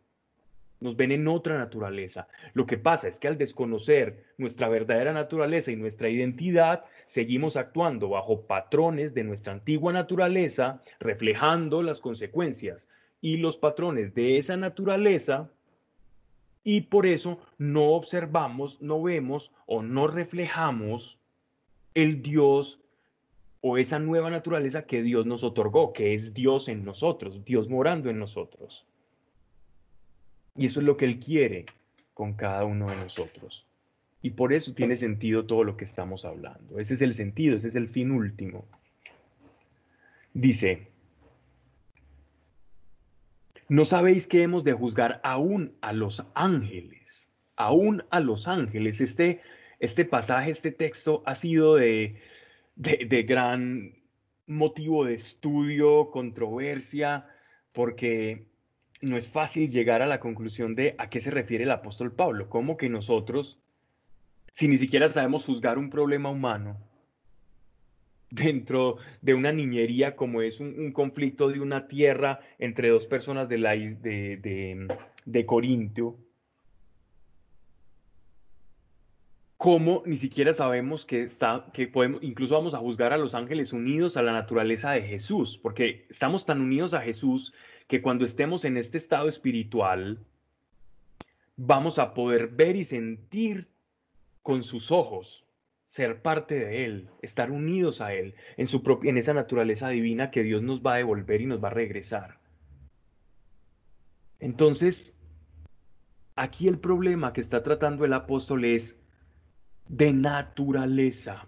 [0.80, 2.28] nos ven en otra naturaleza.
[2.52, 8.10] Lo que pasa es que al desconocer nuestra verdadera naturaleza y nuestra identidad, seguimos actuando
[8.10, 12.86] bajo patrones de nuestra antigua naturaleza, reflejando las consecuencias
[13.20, 15.50] y los patrones de esa naturaleza,
[16.64, 21.18] y por eso no observamos, no vemos o no reflejamos
[21.92, 22.80] el Dios
[23.60, 28.10] o esa nueva naturaleza que Dios nos otorgó, que es Dios en nosotros, Dios morando
[28.10, 28.84] en nosotros.
[30.56, 31.66] Y eso es lo que Él quiere
[32.14, 33.66] con cada uno de nosotros.
[34.22, 36.78] Y por eso tiene sentido todo lo que estamos hablando.
[36.78, 38.64] Ese es el sentido, ese es el fin último.
[40.32, 40.88] Dice,
[43.68, 47.28] ¿no sabéis que hemos de juzgar aún a los ángeles?
[47.56, 49.00] Aún a los ángeles.
[49.00, 49.40] Este,
[49.80, 52.20] este pasaje, este texto ha sido de,
[52.76, 53.94] de, de gran
[54.46, 57.26] motivo de estudio, controversia,
[57.72, 58.46] porque
[59.00, 62.48] no es fácil llegar a la conclusión de a qué se refiere el apóstol Pablo.
[62.48, 63.60] ¿Cómo que nosotros,
[64.52, 66.78] si ni siquiera sabemos juzgar un problema humano,
[68.34, 73.58] dentro de una niñería como es un, conflicto de una tierra entre dos personas de,
[73.58, 76.16] la, de, Corintio,
[79.56, 83.72] cómo ni siquiera sabemos que, está, que podemos, incluso vamos a juzgar a los ángeles
[83.72, 87.54] unidos a la naturaleza de Jesús, porque estamos tan unidos a Jesús
[87.86, 90.18] que cuando estemos en este estado espiritual,
[91.56, 93.68] vamos a poder ver y sentir
[94.42, 95.44] con sus ojos,
[95.94, 100.32] ser parte de Él, estar unidos a Él, en, su propia, en esa naturaleza divina
[100.32, 102.38] que Dios nos va a devolver y nos va a regresar.
[104.40, 105.14] Entonces,
[106.34, 108.98] aquí el problema que está tratando el apóstol es
[109.86, 111.46] de naturaleza.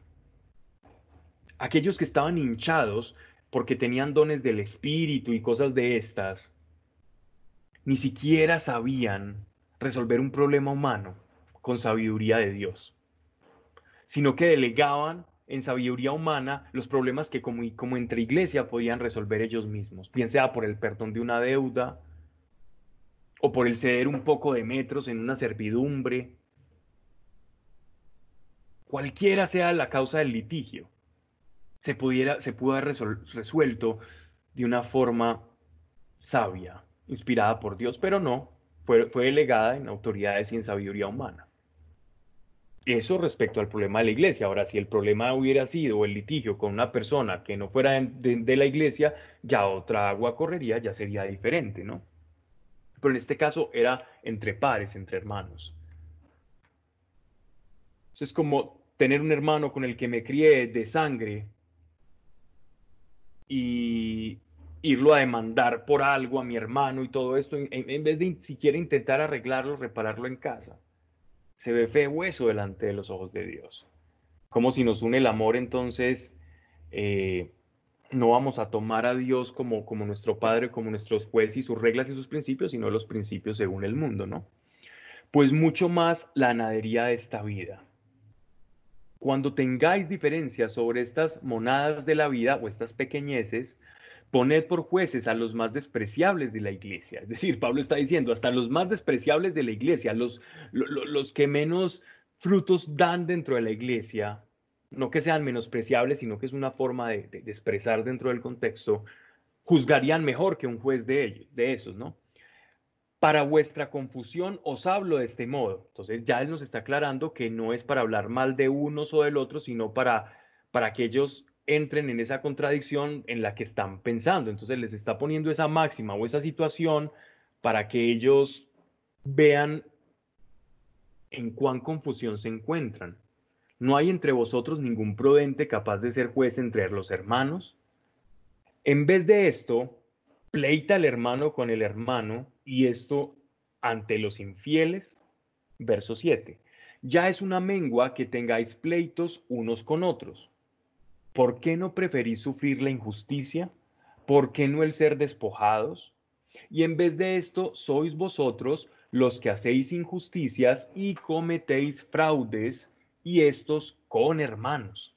[1.58, 3.16] Aquellos que estaban hinchados
[3.50, 6.54] porque tenían dones del espíritu y cosas de estas,
[7.84, 9.44] ni siquiera sabían
[9.80, 11.16] resolver un problema humano
[11.62, 12.95] con sabiduría de Dios,
[14.06, 19.42] sino que delegaban en sabiduría humana los problemas que como, como entre iglesia podían resolver
[19.42, 22.00] ellos mismos, bien sea por el perdón de una deuda,
[23.40, 26.32] o por el ceder un poco de metros en una servidumbre,
[28.86, 30.88] cualquiera sea la causa del litigio
[31.86, 32.96] se, pudiera, se pudo haber
[33.32, 34.00] resuelto
[34.54, 35.40] de una forma
[36.18, 38.50] sabia, inspirada por Dios, pero no,
[38.84, 41.45] fue, fue delegada en autoridades y en sabiduría humana.
[42.86, 44.46] Eso respecto al problema de la iglesia.
[44.46, 48.56] Ahora, si el problema hubiera sido el litigio con una persona que no fuera de,
[48.56, 49.12] la iglesia,
[49.42, 52.00] ya otra agua correría, ya sería diferente, ¿no?
[53.00, 55.74] Pero en este caso era entre pares, entre hermanos.
[58.20, 61.46] Es como tener un hermano con el que me crié de sangre
[63.48, 64.38] y
[64.82, 68.78] irlo a demandar por algo a mi hermano y todo esto, en, vez de siquiera
[68.78, 70.78] intentar arreglarlo, repararlo en casa.
[71.58, 73.86] Se ve feo eso delante de los ojos de Dios.
[74.48, 76.32] Como si nos une el amor, entonces
[76.90, 77.50] eh,
[78.10, 81.80] no vamos a tomar a Dios como, como nuestro Padre, como nuestros jueces y sus
[81.80, 84.46] reglas y sus principios, sino los principios según el mundo, ¿no?
[85.32, 87.84] Pues mucho más la nadería de esta vida.
[89.18, 93.76] Cuando tengáis diferencias sobre estas monadas de la vida o estas pequeñeces,
[94.36, 97.20] poned por jueces a los más despreciables de la iglesia.
[97.20, 101.46] Es decir, Pablo está diciendo, hasta los más despreciables de la iglesia, los, los, que
[101.46, 102.02] menos
[102.40, 104.44] frutos dan dentro de la iglesia,
[104.90, 109.06] no que sean menospreciables, sino que es una forma de, de expresar dentro del contexto,
[109.64, 112.14] juzgarían mejor que un juez de ellos, de esos, ¿no?
[113.18, 115.86] Para vuestra confusión os hablo de este modo.
[115.88, 119.22] Entonces ya él nos está aclarando que no es para hablar mal de unos o
[119.22, 120.38] del otro, sino para,
[120.72, 124.50] para que ellos entren en esa contradicción en la que están pensando.
[124.50, 127.10] Entonces les está poniendo esa máxima o esa situación
[127.60, 128.68] para que ellos
[129.24, 129.82] vean
[131.30, 133.16] en cuán confusión se encuentran.
[133.78, 137.76] No hay entre vosotros ningún prudente capaz de ser juez entre los hermanos.
[138.84, 139.98] En vez de esto,
[140.50, 143.34] pleita el hermano con el hermano y esto
[143.82, 145.16] ante los infieles.
[145.78, 146.58] Verso 7.
[147.02, 150.50] Ya es una mengua que tengáis pleitos unos con otros.
[151.36, 153.68] ¿Por qué no preferís sufrir la injusticia?
[154.26, 156.14] ¿Por qué no el ser despojados?
[156.70, 162.88] Y en vez de esto, sois vosotros los que hacéis injusticias y cometéis fraudes,
[163.22, 165.14] y estos con hermanos.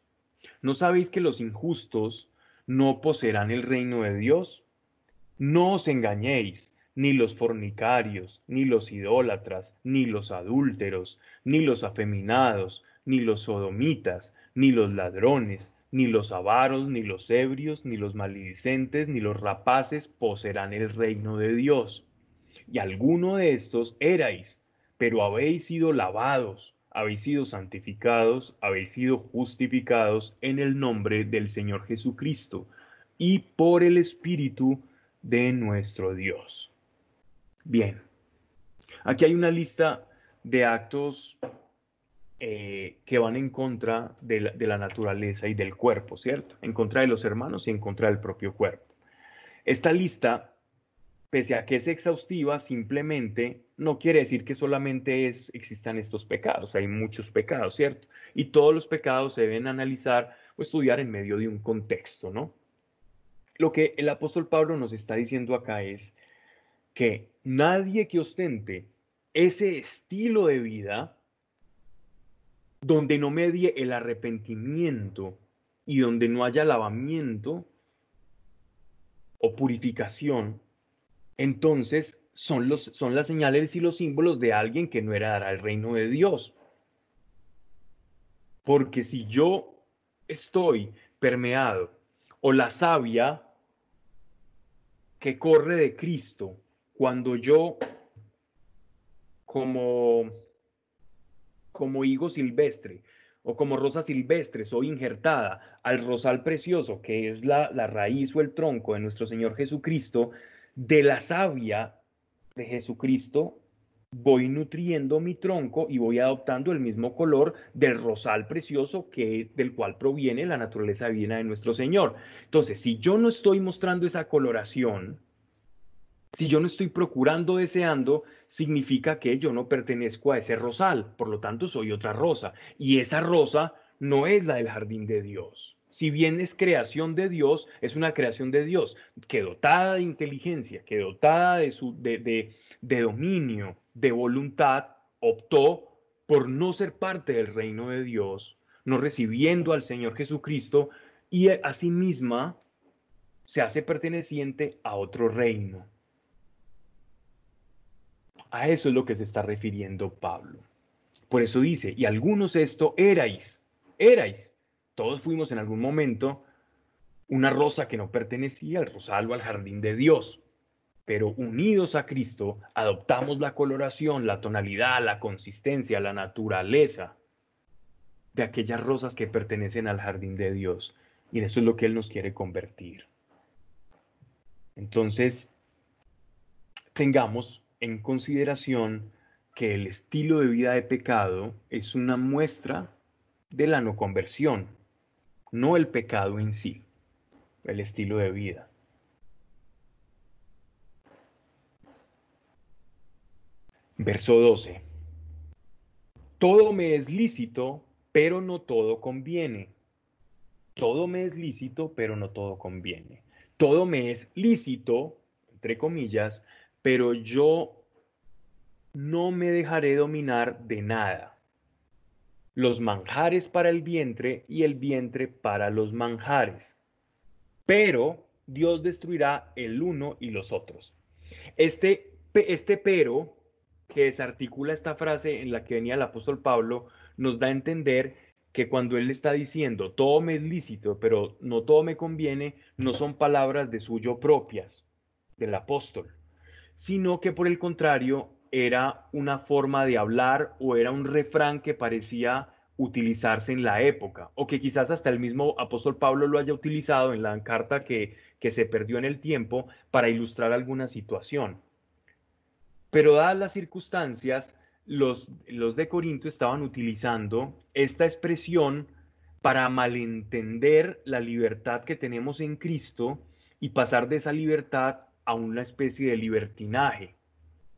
[0.62, 2.28] ¿No sabéis que los injustos
[2.68, 4.66] no poseerán el reino de Dios?
[5.38, 12.84] No os engañéis, ni los fornicarios, ni los idólatras, ni los adúlteros, ni los afeminados,
[13.06, 19.08] ni los sodomitas, ni los ladrones, ni los avaros, ni los ebrios, ni los maledicentes,
[19.08, 22.04] ni los rapaces poseerán el reino de Dios.
[22.72, 24.58] Y alguno de estos erais,
[24.98, 31.86] pero habéis sido lavados, habéis sido santificados, habéis sido justificados en el nombre del Señor
[31.86, 32.68] Jesucristo
[33.18, 34.80] y por el Espíritu
[35.22, 36.72] de nuestro Dios.
[37.64, 38.02] Bien,
[39.04, 40.06] aquí hay una lista
[40.44, 41.38] de actos
[42.42, 46.56] eh, que van en contra de la, naturaleza y del cuerpo, ¿cierto?
[46.62, 48.96] En contra de los hermanos y en contra del propio cuerpo.
[49.66, 50.54] Esta lista,
[51.30, 56.88] pese a que es exhaustiva, simplemente no quiere decir que solamente existan estos pecados, hay
[56.88, 58.08] muchos pecados, ¿cierto?
[58.34, 62.54] Y todos los pecados se deben analizar o estudiar en medio de un contexto, ¿no?
[63.58, 66.14] Lo que el apóstol Pablo nos está diciendo acá es
[66.94, 68.86] que nadie que ostente
[69.34, 71.18] ese estilo de vida,
[72.82, 75.38] donde no medie el arrepentimiento
[75.86, 77.66] y donde no haya lavamiento
[79.40, 80.62] o purificación,
[81.38, 85.60] entonces son, los, son las señales y los símbolos de alguien que no heredará el
[85.60, 86.54] reino de Dios.
[88.64, 89.74] Porque si yo
[90.28, 91.92] estoy permeado
[92.42, 93.42] o la savia
[95.20, 96.56] que corre de Cristo,
[96.94, 97.78] cuando yo
[99.46, 100.30] como
[101.80, 103.04] como higo silvestre
[103.42, 108.42] o como rosa silvestre soy injertada al rosal precioso, que es la, la raíz o
[108.42, 110.32] el tronco de nuestro Señor Jesucristo,
[110.76, 111.96] de la savia
[112.58, 113.60] de Jesucristo
[114.12, 119.74] voy nutriendo mi tronco y voy adoptando el mismo color del rosal precioso que del
[119.74, 122.16] cual proviene la naturaleza divina de nuestro Señor.
[122.44, 125.20] Entonces, si yo no estoy mostrando esa coloración,
[126.34, 131.28] si yo no estoy procurando, deseando, significa que yo no pertenezco a ese rosal, por
[131.28, 132.54] lo tanto soy otra rosa.
[132.78, 135.76] Y esa rosa no es la del jardín de Dios.
[135.90, 138.96] Si bien es creación de Dios, es una creación de Dios
[139.28, 142.20] que dotada de inteligencia, que dotada de, su, de,
[142.82, 144.86] de dominio, de voluntad,
[145.20, 145.90] optó
[146.26, 150.90] por no ser parte del reino de Dios, no recibiendo al Señor Jesucristo
[151.30, 152.56] y a sí misma
[153.46, 155.86] se hace perteneciente a otro reino.
[158.52, 160.60] A eso es lo que se está refiriendo Pablo.
[161.28, 163.60] Por eso dice, y algunos esto erais,
[163.98, 164.52] erais.
[164.96, 166.44] Todos fuimos en algún momento
[167.28, 170.42] una rosa que no pertenecía al rosal o al jardín de Dios.
[171.06, 177.16] Pero unidos a Cristo, adoptamos la coloración, la tonalidad, la consistencia, la naturaleza
[178.34, 180.96] de aquellas rosas que pertenecen al jardín de Dios.
[181.32, 183.06] Y en eso es lo que Él nos quiere convertir.
[184.76, 185.48] Entonces,
[186.94, 189.12] tengamos en consideración
[189.56, 192.92] que el estilo de vida de pecado es una muestra
[193.50, 194.68] de la no conversión,
[195.52, 196.84] no el pecado en sí,
[197.64, 198.68] el estilo de vida.
[203.98, 204.82] Verso 12.
[206.38, 207.84] Todo me es lícito,
[208.14, 209.70] pero no todo conviene.
[210.74, 213.22] Todo me es lícito, pero no todo conviene.
[213.58, 215.18] Todo me es lícito,
[215.52, 216.42] entre comillas,
[216.82, 217.80] pero yo
[218.94, 221.38] no me dejaré dominar de nada.
[222.56, 226.76] Los manjares para el vientre y el vientre para los manjares.
[227.66, 230.94] Pero Dios destruirá el uno y los otros.
[231.56, 233.36] Este, este pero
[233.88, 236.88] que desarticula esta frase en la que venía el apóstol Pablo,
[237.18, 238.16] nos da a entender
[238.52, 242.94] que cuando él está diciendo todo me es lícito, pero no todo me conviene, no
[242.94, 244.86] son palabras de suyo propias,
[245.38, 246.14] del apóstol,
[246.80, 251.74] sino que por el contrario era una forma de hablar o era un refrán que
[251.74, 256.54] parecía utilizarse en la época, o que quizás hasta el mismo apóstol Pablo lo haya
[256.54, 261.58] utilizado en la carta que, que se perdió en el tiempo para ilustrar alguna situación.
[262.90, 268.88] Pero dadas las circunstancias, los, los de Corinto estaban utilizando esta expresión
[269.42, 273.20] para malentender la libertad que tenemos en Cristo
[273.60, 277.14] y pasar de esa libertad a una especie de libertinaje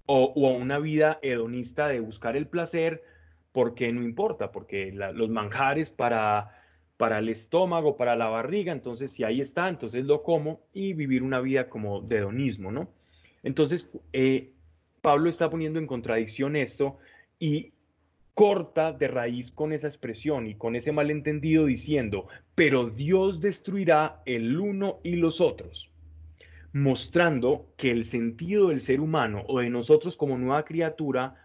[0.06, 3.04] o, a una vida hedonista de buscar el placer
[3.52, 6.58] porque no importa, porque los manjares para,
[6.96, 11.24] para el estómago, para la barriga, entonces si ahí está, entonces lo como y vivir
[11.24, 12.88] una vida como de hedonismo, ¿no?
[13.44, 14.54] Entonces, eh,
[15.02, 17.00] Pablo está poniendo en contradicción esto
[17.38, 17.74] y
[18.34, 24.58] corta de raíz con esa expresión y con ese malentendido diciendo, pero Dios destruirá el
[24.58, 25.91] uno y los otros,
[26.74, 31.36] mostrando que el sentido del ser humano o de nosotros como nueva criatura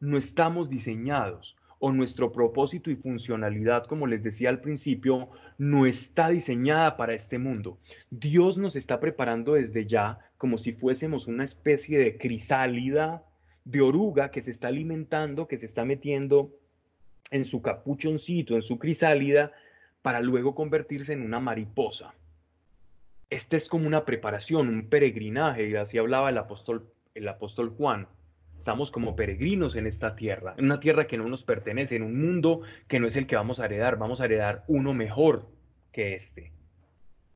[0.00, 6.28] no estamos diseñados o nuestro propósito y funcionalidad, como les decía al principio, no está
[6.28, 7.78] diseñada para este mundo.
[8.10, 13.22] Dios nos está preparando desde ya como si fuésemos una especie de crisálida,
[13.64, 16.50] de oruga que se está alimentando, que se está metiendo
[17.30, 19.52] en su capuchoncito, en su crisálida,
[20.02, 22.14] para luego convertirse en una mariposa.
[23.30, 28.08] Este es como una preparación, un peregrinaje, y así hablaba el apóstol, el apóstol Juan.
[28.58, 32.20] Estamos como peregrinos en esta tierra, en una tierra que no nos pertenece, en un
[32.20, 35.46] mundo que no es el que vamos a heredar, vamos a heredar uno mejor
[35.92, 36.52] que este.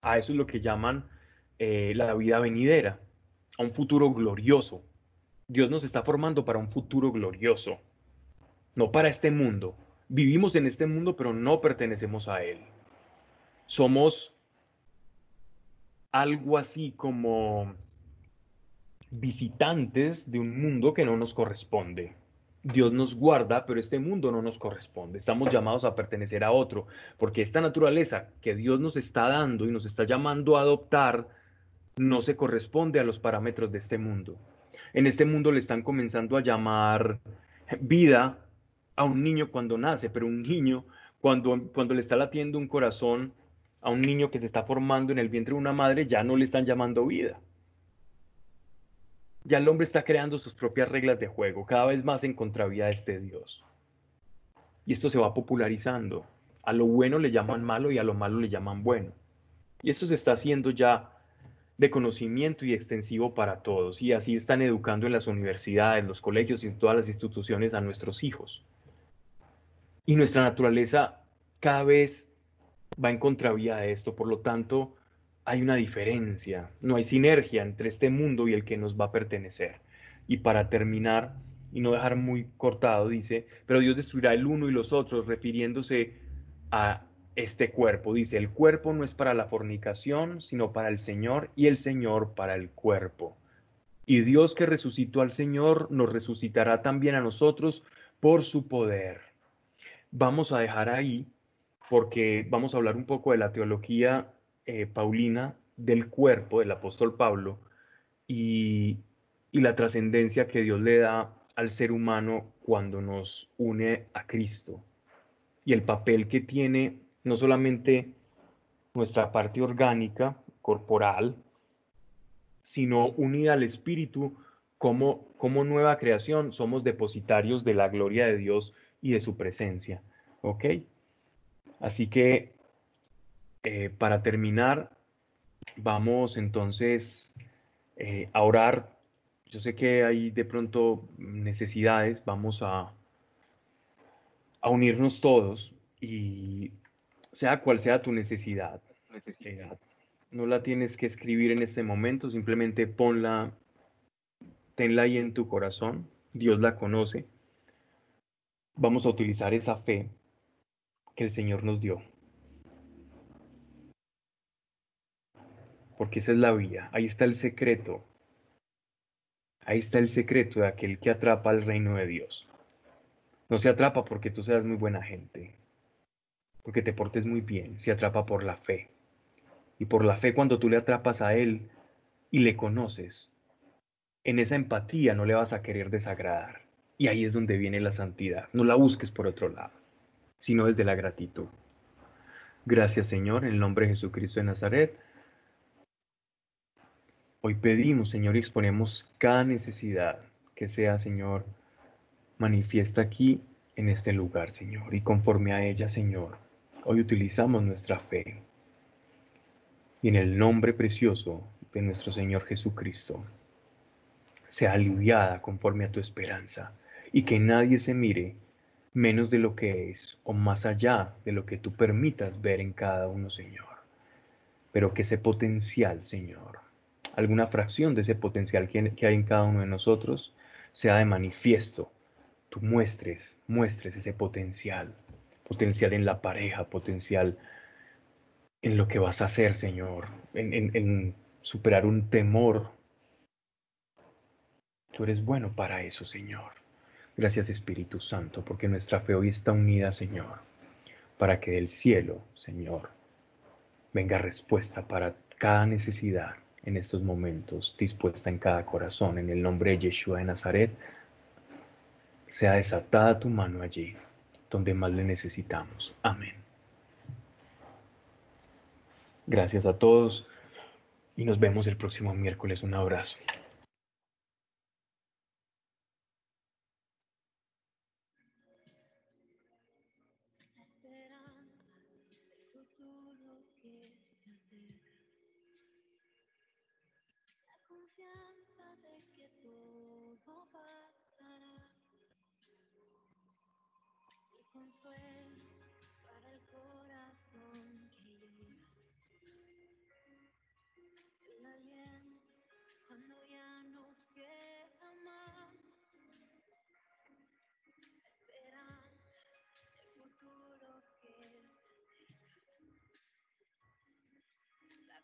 [0.03, 1.05] A eso es lo que llaman
[1.61, 3.01] eh, la vida venidera,
[3.57, 4.85] a un futuro glorioso.
[5.47, 7.79] Dios nos está formando para un futuro glorioso,
[8.75, 9.77] no para este mundo.
[10.09, 12.59] Vivimos en este mundo, pero no pertenecemos a él.
[13.67, 14.34] Somos
[16.15, 17.75] algo así como
[19.11, 22.15] visitantes de un mundo que no nos corresponde.
[22.63, 25.19] Dios nos guarda, pero este mundo no nos corresponde.
[25.19, 26.87] Estamos llamados a pertenecer a otro,
[27.19, 31.27] porque esta naturaleza que Dios nos está dando y nos está llamando a adoptar
[31.97, 34.39] no se corresponde a los parámetros de este mundo.
[34.93, 37.19] En este mundo le están comenzando a llamar
[37.81, 38.39] vida
[38.95, 40.85] a un niño cuando nace, pero un niño
[41.21, 43.33] cuando, cuando le está latiendo un corazón
[43.85, 46.37] a un niño que se está formando en el vientre de una madre, ya no
[46.37, 47.39] le están llamando vida
[49.45, 52.87] ya el hombre está creando sus propias reglas de juego, cada vez más en contravía
[52.87, 53.63] de este Dios.
[54.87, 56.25] Y esto se va popularizando.
[56.63, 59.13] A lo bueno le llaman malo y a lo malo le llaman bueno.
[59.83, 61.11] Y esto se está haciendo ya
[61.77, 64.01] de conocimiento y extensivo para todos.
[64.01, 67.83] Y así están educando en las universidades, los colegios y en todas las instituciones a
[67.83, 68.65] nuestros hijos.
[70.07, 71.21] Y nuestra naturaleza
[71.61, 72.27] cada vez
[73.03, 74.15] va en contravía de esto.
[74.15, 74.95] Por lo tanto,
[75.45, 79.13] hay una diferencia, no hay sinergia entre este mundo y el que nos va a
[79.13, 79.77] pertenecer.
[80.27, 81.35] Y para terminar,
[81.73, 86.15] y no dejar muy cortado, dice, pero Dios destruirá el uno y los otros, refiriéndose
[86.71, 87.03] a
[87.37, 88.15] este cuerpo.
[88.15, 92.35] Dice, el cuerpo no es para la fornicación, sino para el Señor, y el Señor
[92.35, 93.37] para el cuerpo.
[94.07, 97.83] Y Dios que resucitó al Señor, nos resucitará también a nosotros
[98.21, 99.21] por su poder.
[100.11, 101.27] Vamos a dejar ahí,
[101.91, 104.33] porque vamos a hablar un poco de la teología
[104.67, 107.59] eh, Paulina del cuerpo del apóstol Pablo
[108.27, 108.99] y,
[109.53, 114.83] la trascendencia que Dios le da al ser humano cuando nos une a Cristo
[115.65, 118.11] y el papel que tiene no solamente
[118.95, 121.37] nuestra parte orgánica, corporal,
[122.63, 124.37] sino unida al Espíritu
[124.77, 130.03] como, como nueva creación, somos depositarios de la gloria de Dios y de su presencia.
[130.43, 130.65] ¿Ok?
[131.85, 132.55] Así que
[133.63, 134.89] eh, para terminar,
[135.77, 137.31] vamos entonces
[137.97, 138.97] eh, a orar.
[139.51, 142.95] Yo sé que hay de pronto necesidades, vamos a,
[144.63, 146.73] a unirnos todos y
[147.35, 148.81] sea cual sea tu necesidad,
[149.13, 149.79] necesidad,
[150.31, 153.53] no la tienes que escribir en este momento, simplemente ponla,
[154.75, 157.27] tenla ahí en tu corazón, Dios la conoce.
[158.75, 160.09] Vamos a utilizar esa fe
[161.15, 162.03] que el Señor nos dio.
[165.97, 168.05] porque esa es la vía, ahí está el secreto,
[169.65, 172.47] ahí está el secreto de aquel que atrapa al reino de Dios.
[173.49, 175.55] No se atrapa porque tú seas muy buena gente,
[176.63, 178.89] porque te portes muy bien, se atrapa por la fe.
[179.79, 181.69] Y por la fe cuando tú le atrapas a Él
[182.31, 183.29] y le conoces,
[184.25, 186.63] en esa empatía no le vas a querer desagradar.
[186.97, 188.49] Y ahí es donde viene la santidad.
[188.53, 189.73] No la busques por otro lado.
[190.39, 191.47] Sino desde la gratitud.
[192.67, 194.99] Gracias Señor, en el nombre de Jesucristo de Nazaret.
[197.41, 200.19] Hoy pedimos, Señor, y exponemos cada necesidad
[200.55, 201.45] que sea, Señor,
[202.39, 203.43] manifiesta aquí
[203.77, 204.95] en este lugar, Señor.
[204.95, 206.39] Y conforme a ella, Señor,
[206.85, 208.43] hoy utilizamos nuestra fe.
[210.01, 213.25] Y en el nombre precioso de nuestro Señor Jesucristo,
[214.49, 216.73] sea aliviada conforme a tu esperanza.
[217.13, 218.37] Y que nadie se mire
[218.95, 222.73] menos de lo que es o más allá de lo que tú permitas ver en
[222.73, 223.67] cada uno, Señor.
[224.73, 226.61] Pero que ese potencial, Señor,
[227.17, 230.35] alguna fracción de ese potencial que hay en cada uno de nosotros,
[230.73, 231.91] sea de manifiesto.
[232.49, 234.95] Tú muestres, muestres ese potencial,
[235.47, 237.37] potencial en la pareja, potencial
[238.63, 242.71] en lo que vas a hacer, Señor, en, en superar un temor.
[244.93, 246.64] Tú eres bueno para eso, Señor.
[247.17, 250.41] Gracias Espíritu Santo, porque nuestra fe hoy está unida, Señor,
[251.17, 252.91] para que del cielo, Señor,
[253.93, 256.35] venga respuesta para cada necesidad
[256.65, 260.71] en estos momentos, dispuesta en cada corazón, en el nombre de Yeshua de Nazaret,
[262.29, 263.95] sea desatada tu mano allí,
[264.51, 265.95] donde más le necesitamos.
[266.03, 266.35] Amén.
[269.27, 270.27] Gracias a todos
[271.17, 272.63] y nos vemos el próximo miércoles.
[272.63, 273.17] Un abrazo.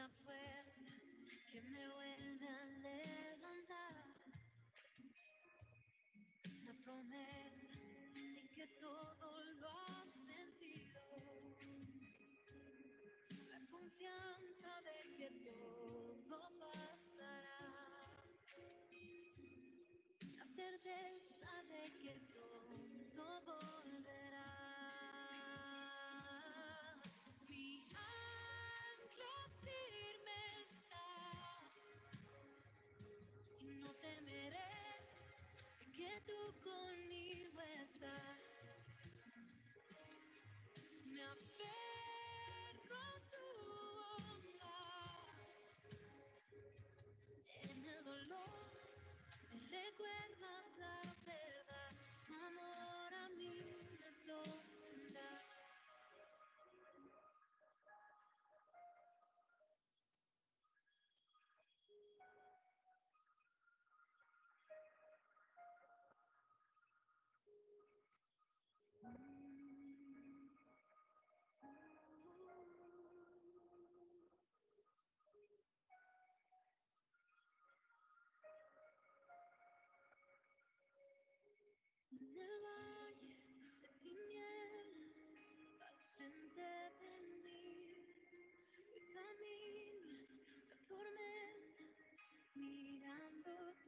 [0.00, 0.92] una fuerza
[1.52, 4.06] que me vuelve a levantar.
[6.64, 7.78] La promesa
[8.14, 11.02] de que todo lo has vencido.
[13.50, 14.29] La confianza.
[36.30, 38.38] tú conmigo estás.
[41.06, 43.46] Me aferro a tu
[44.28, 44.76] onda.
[47.68, 48.70] En el dolor
[49.50, 50.59] me recuerda
[93.44, 93.79] booth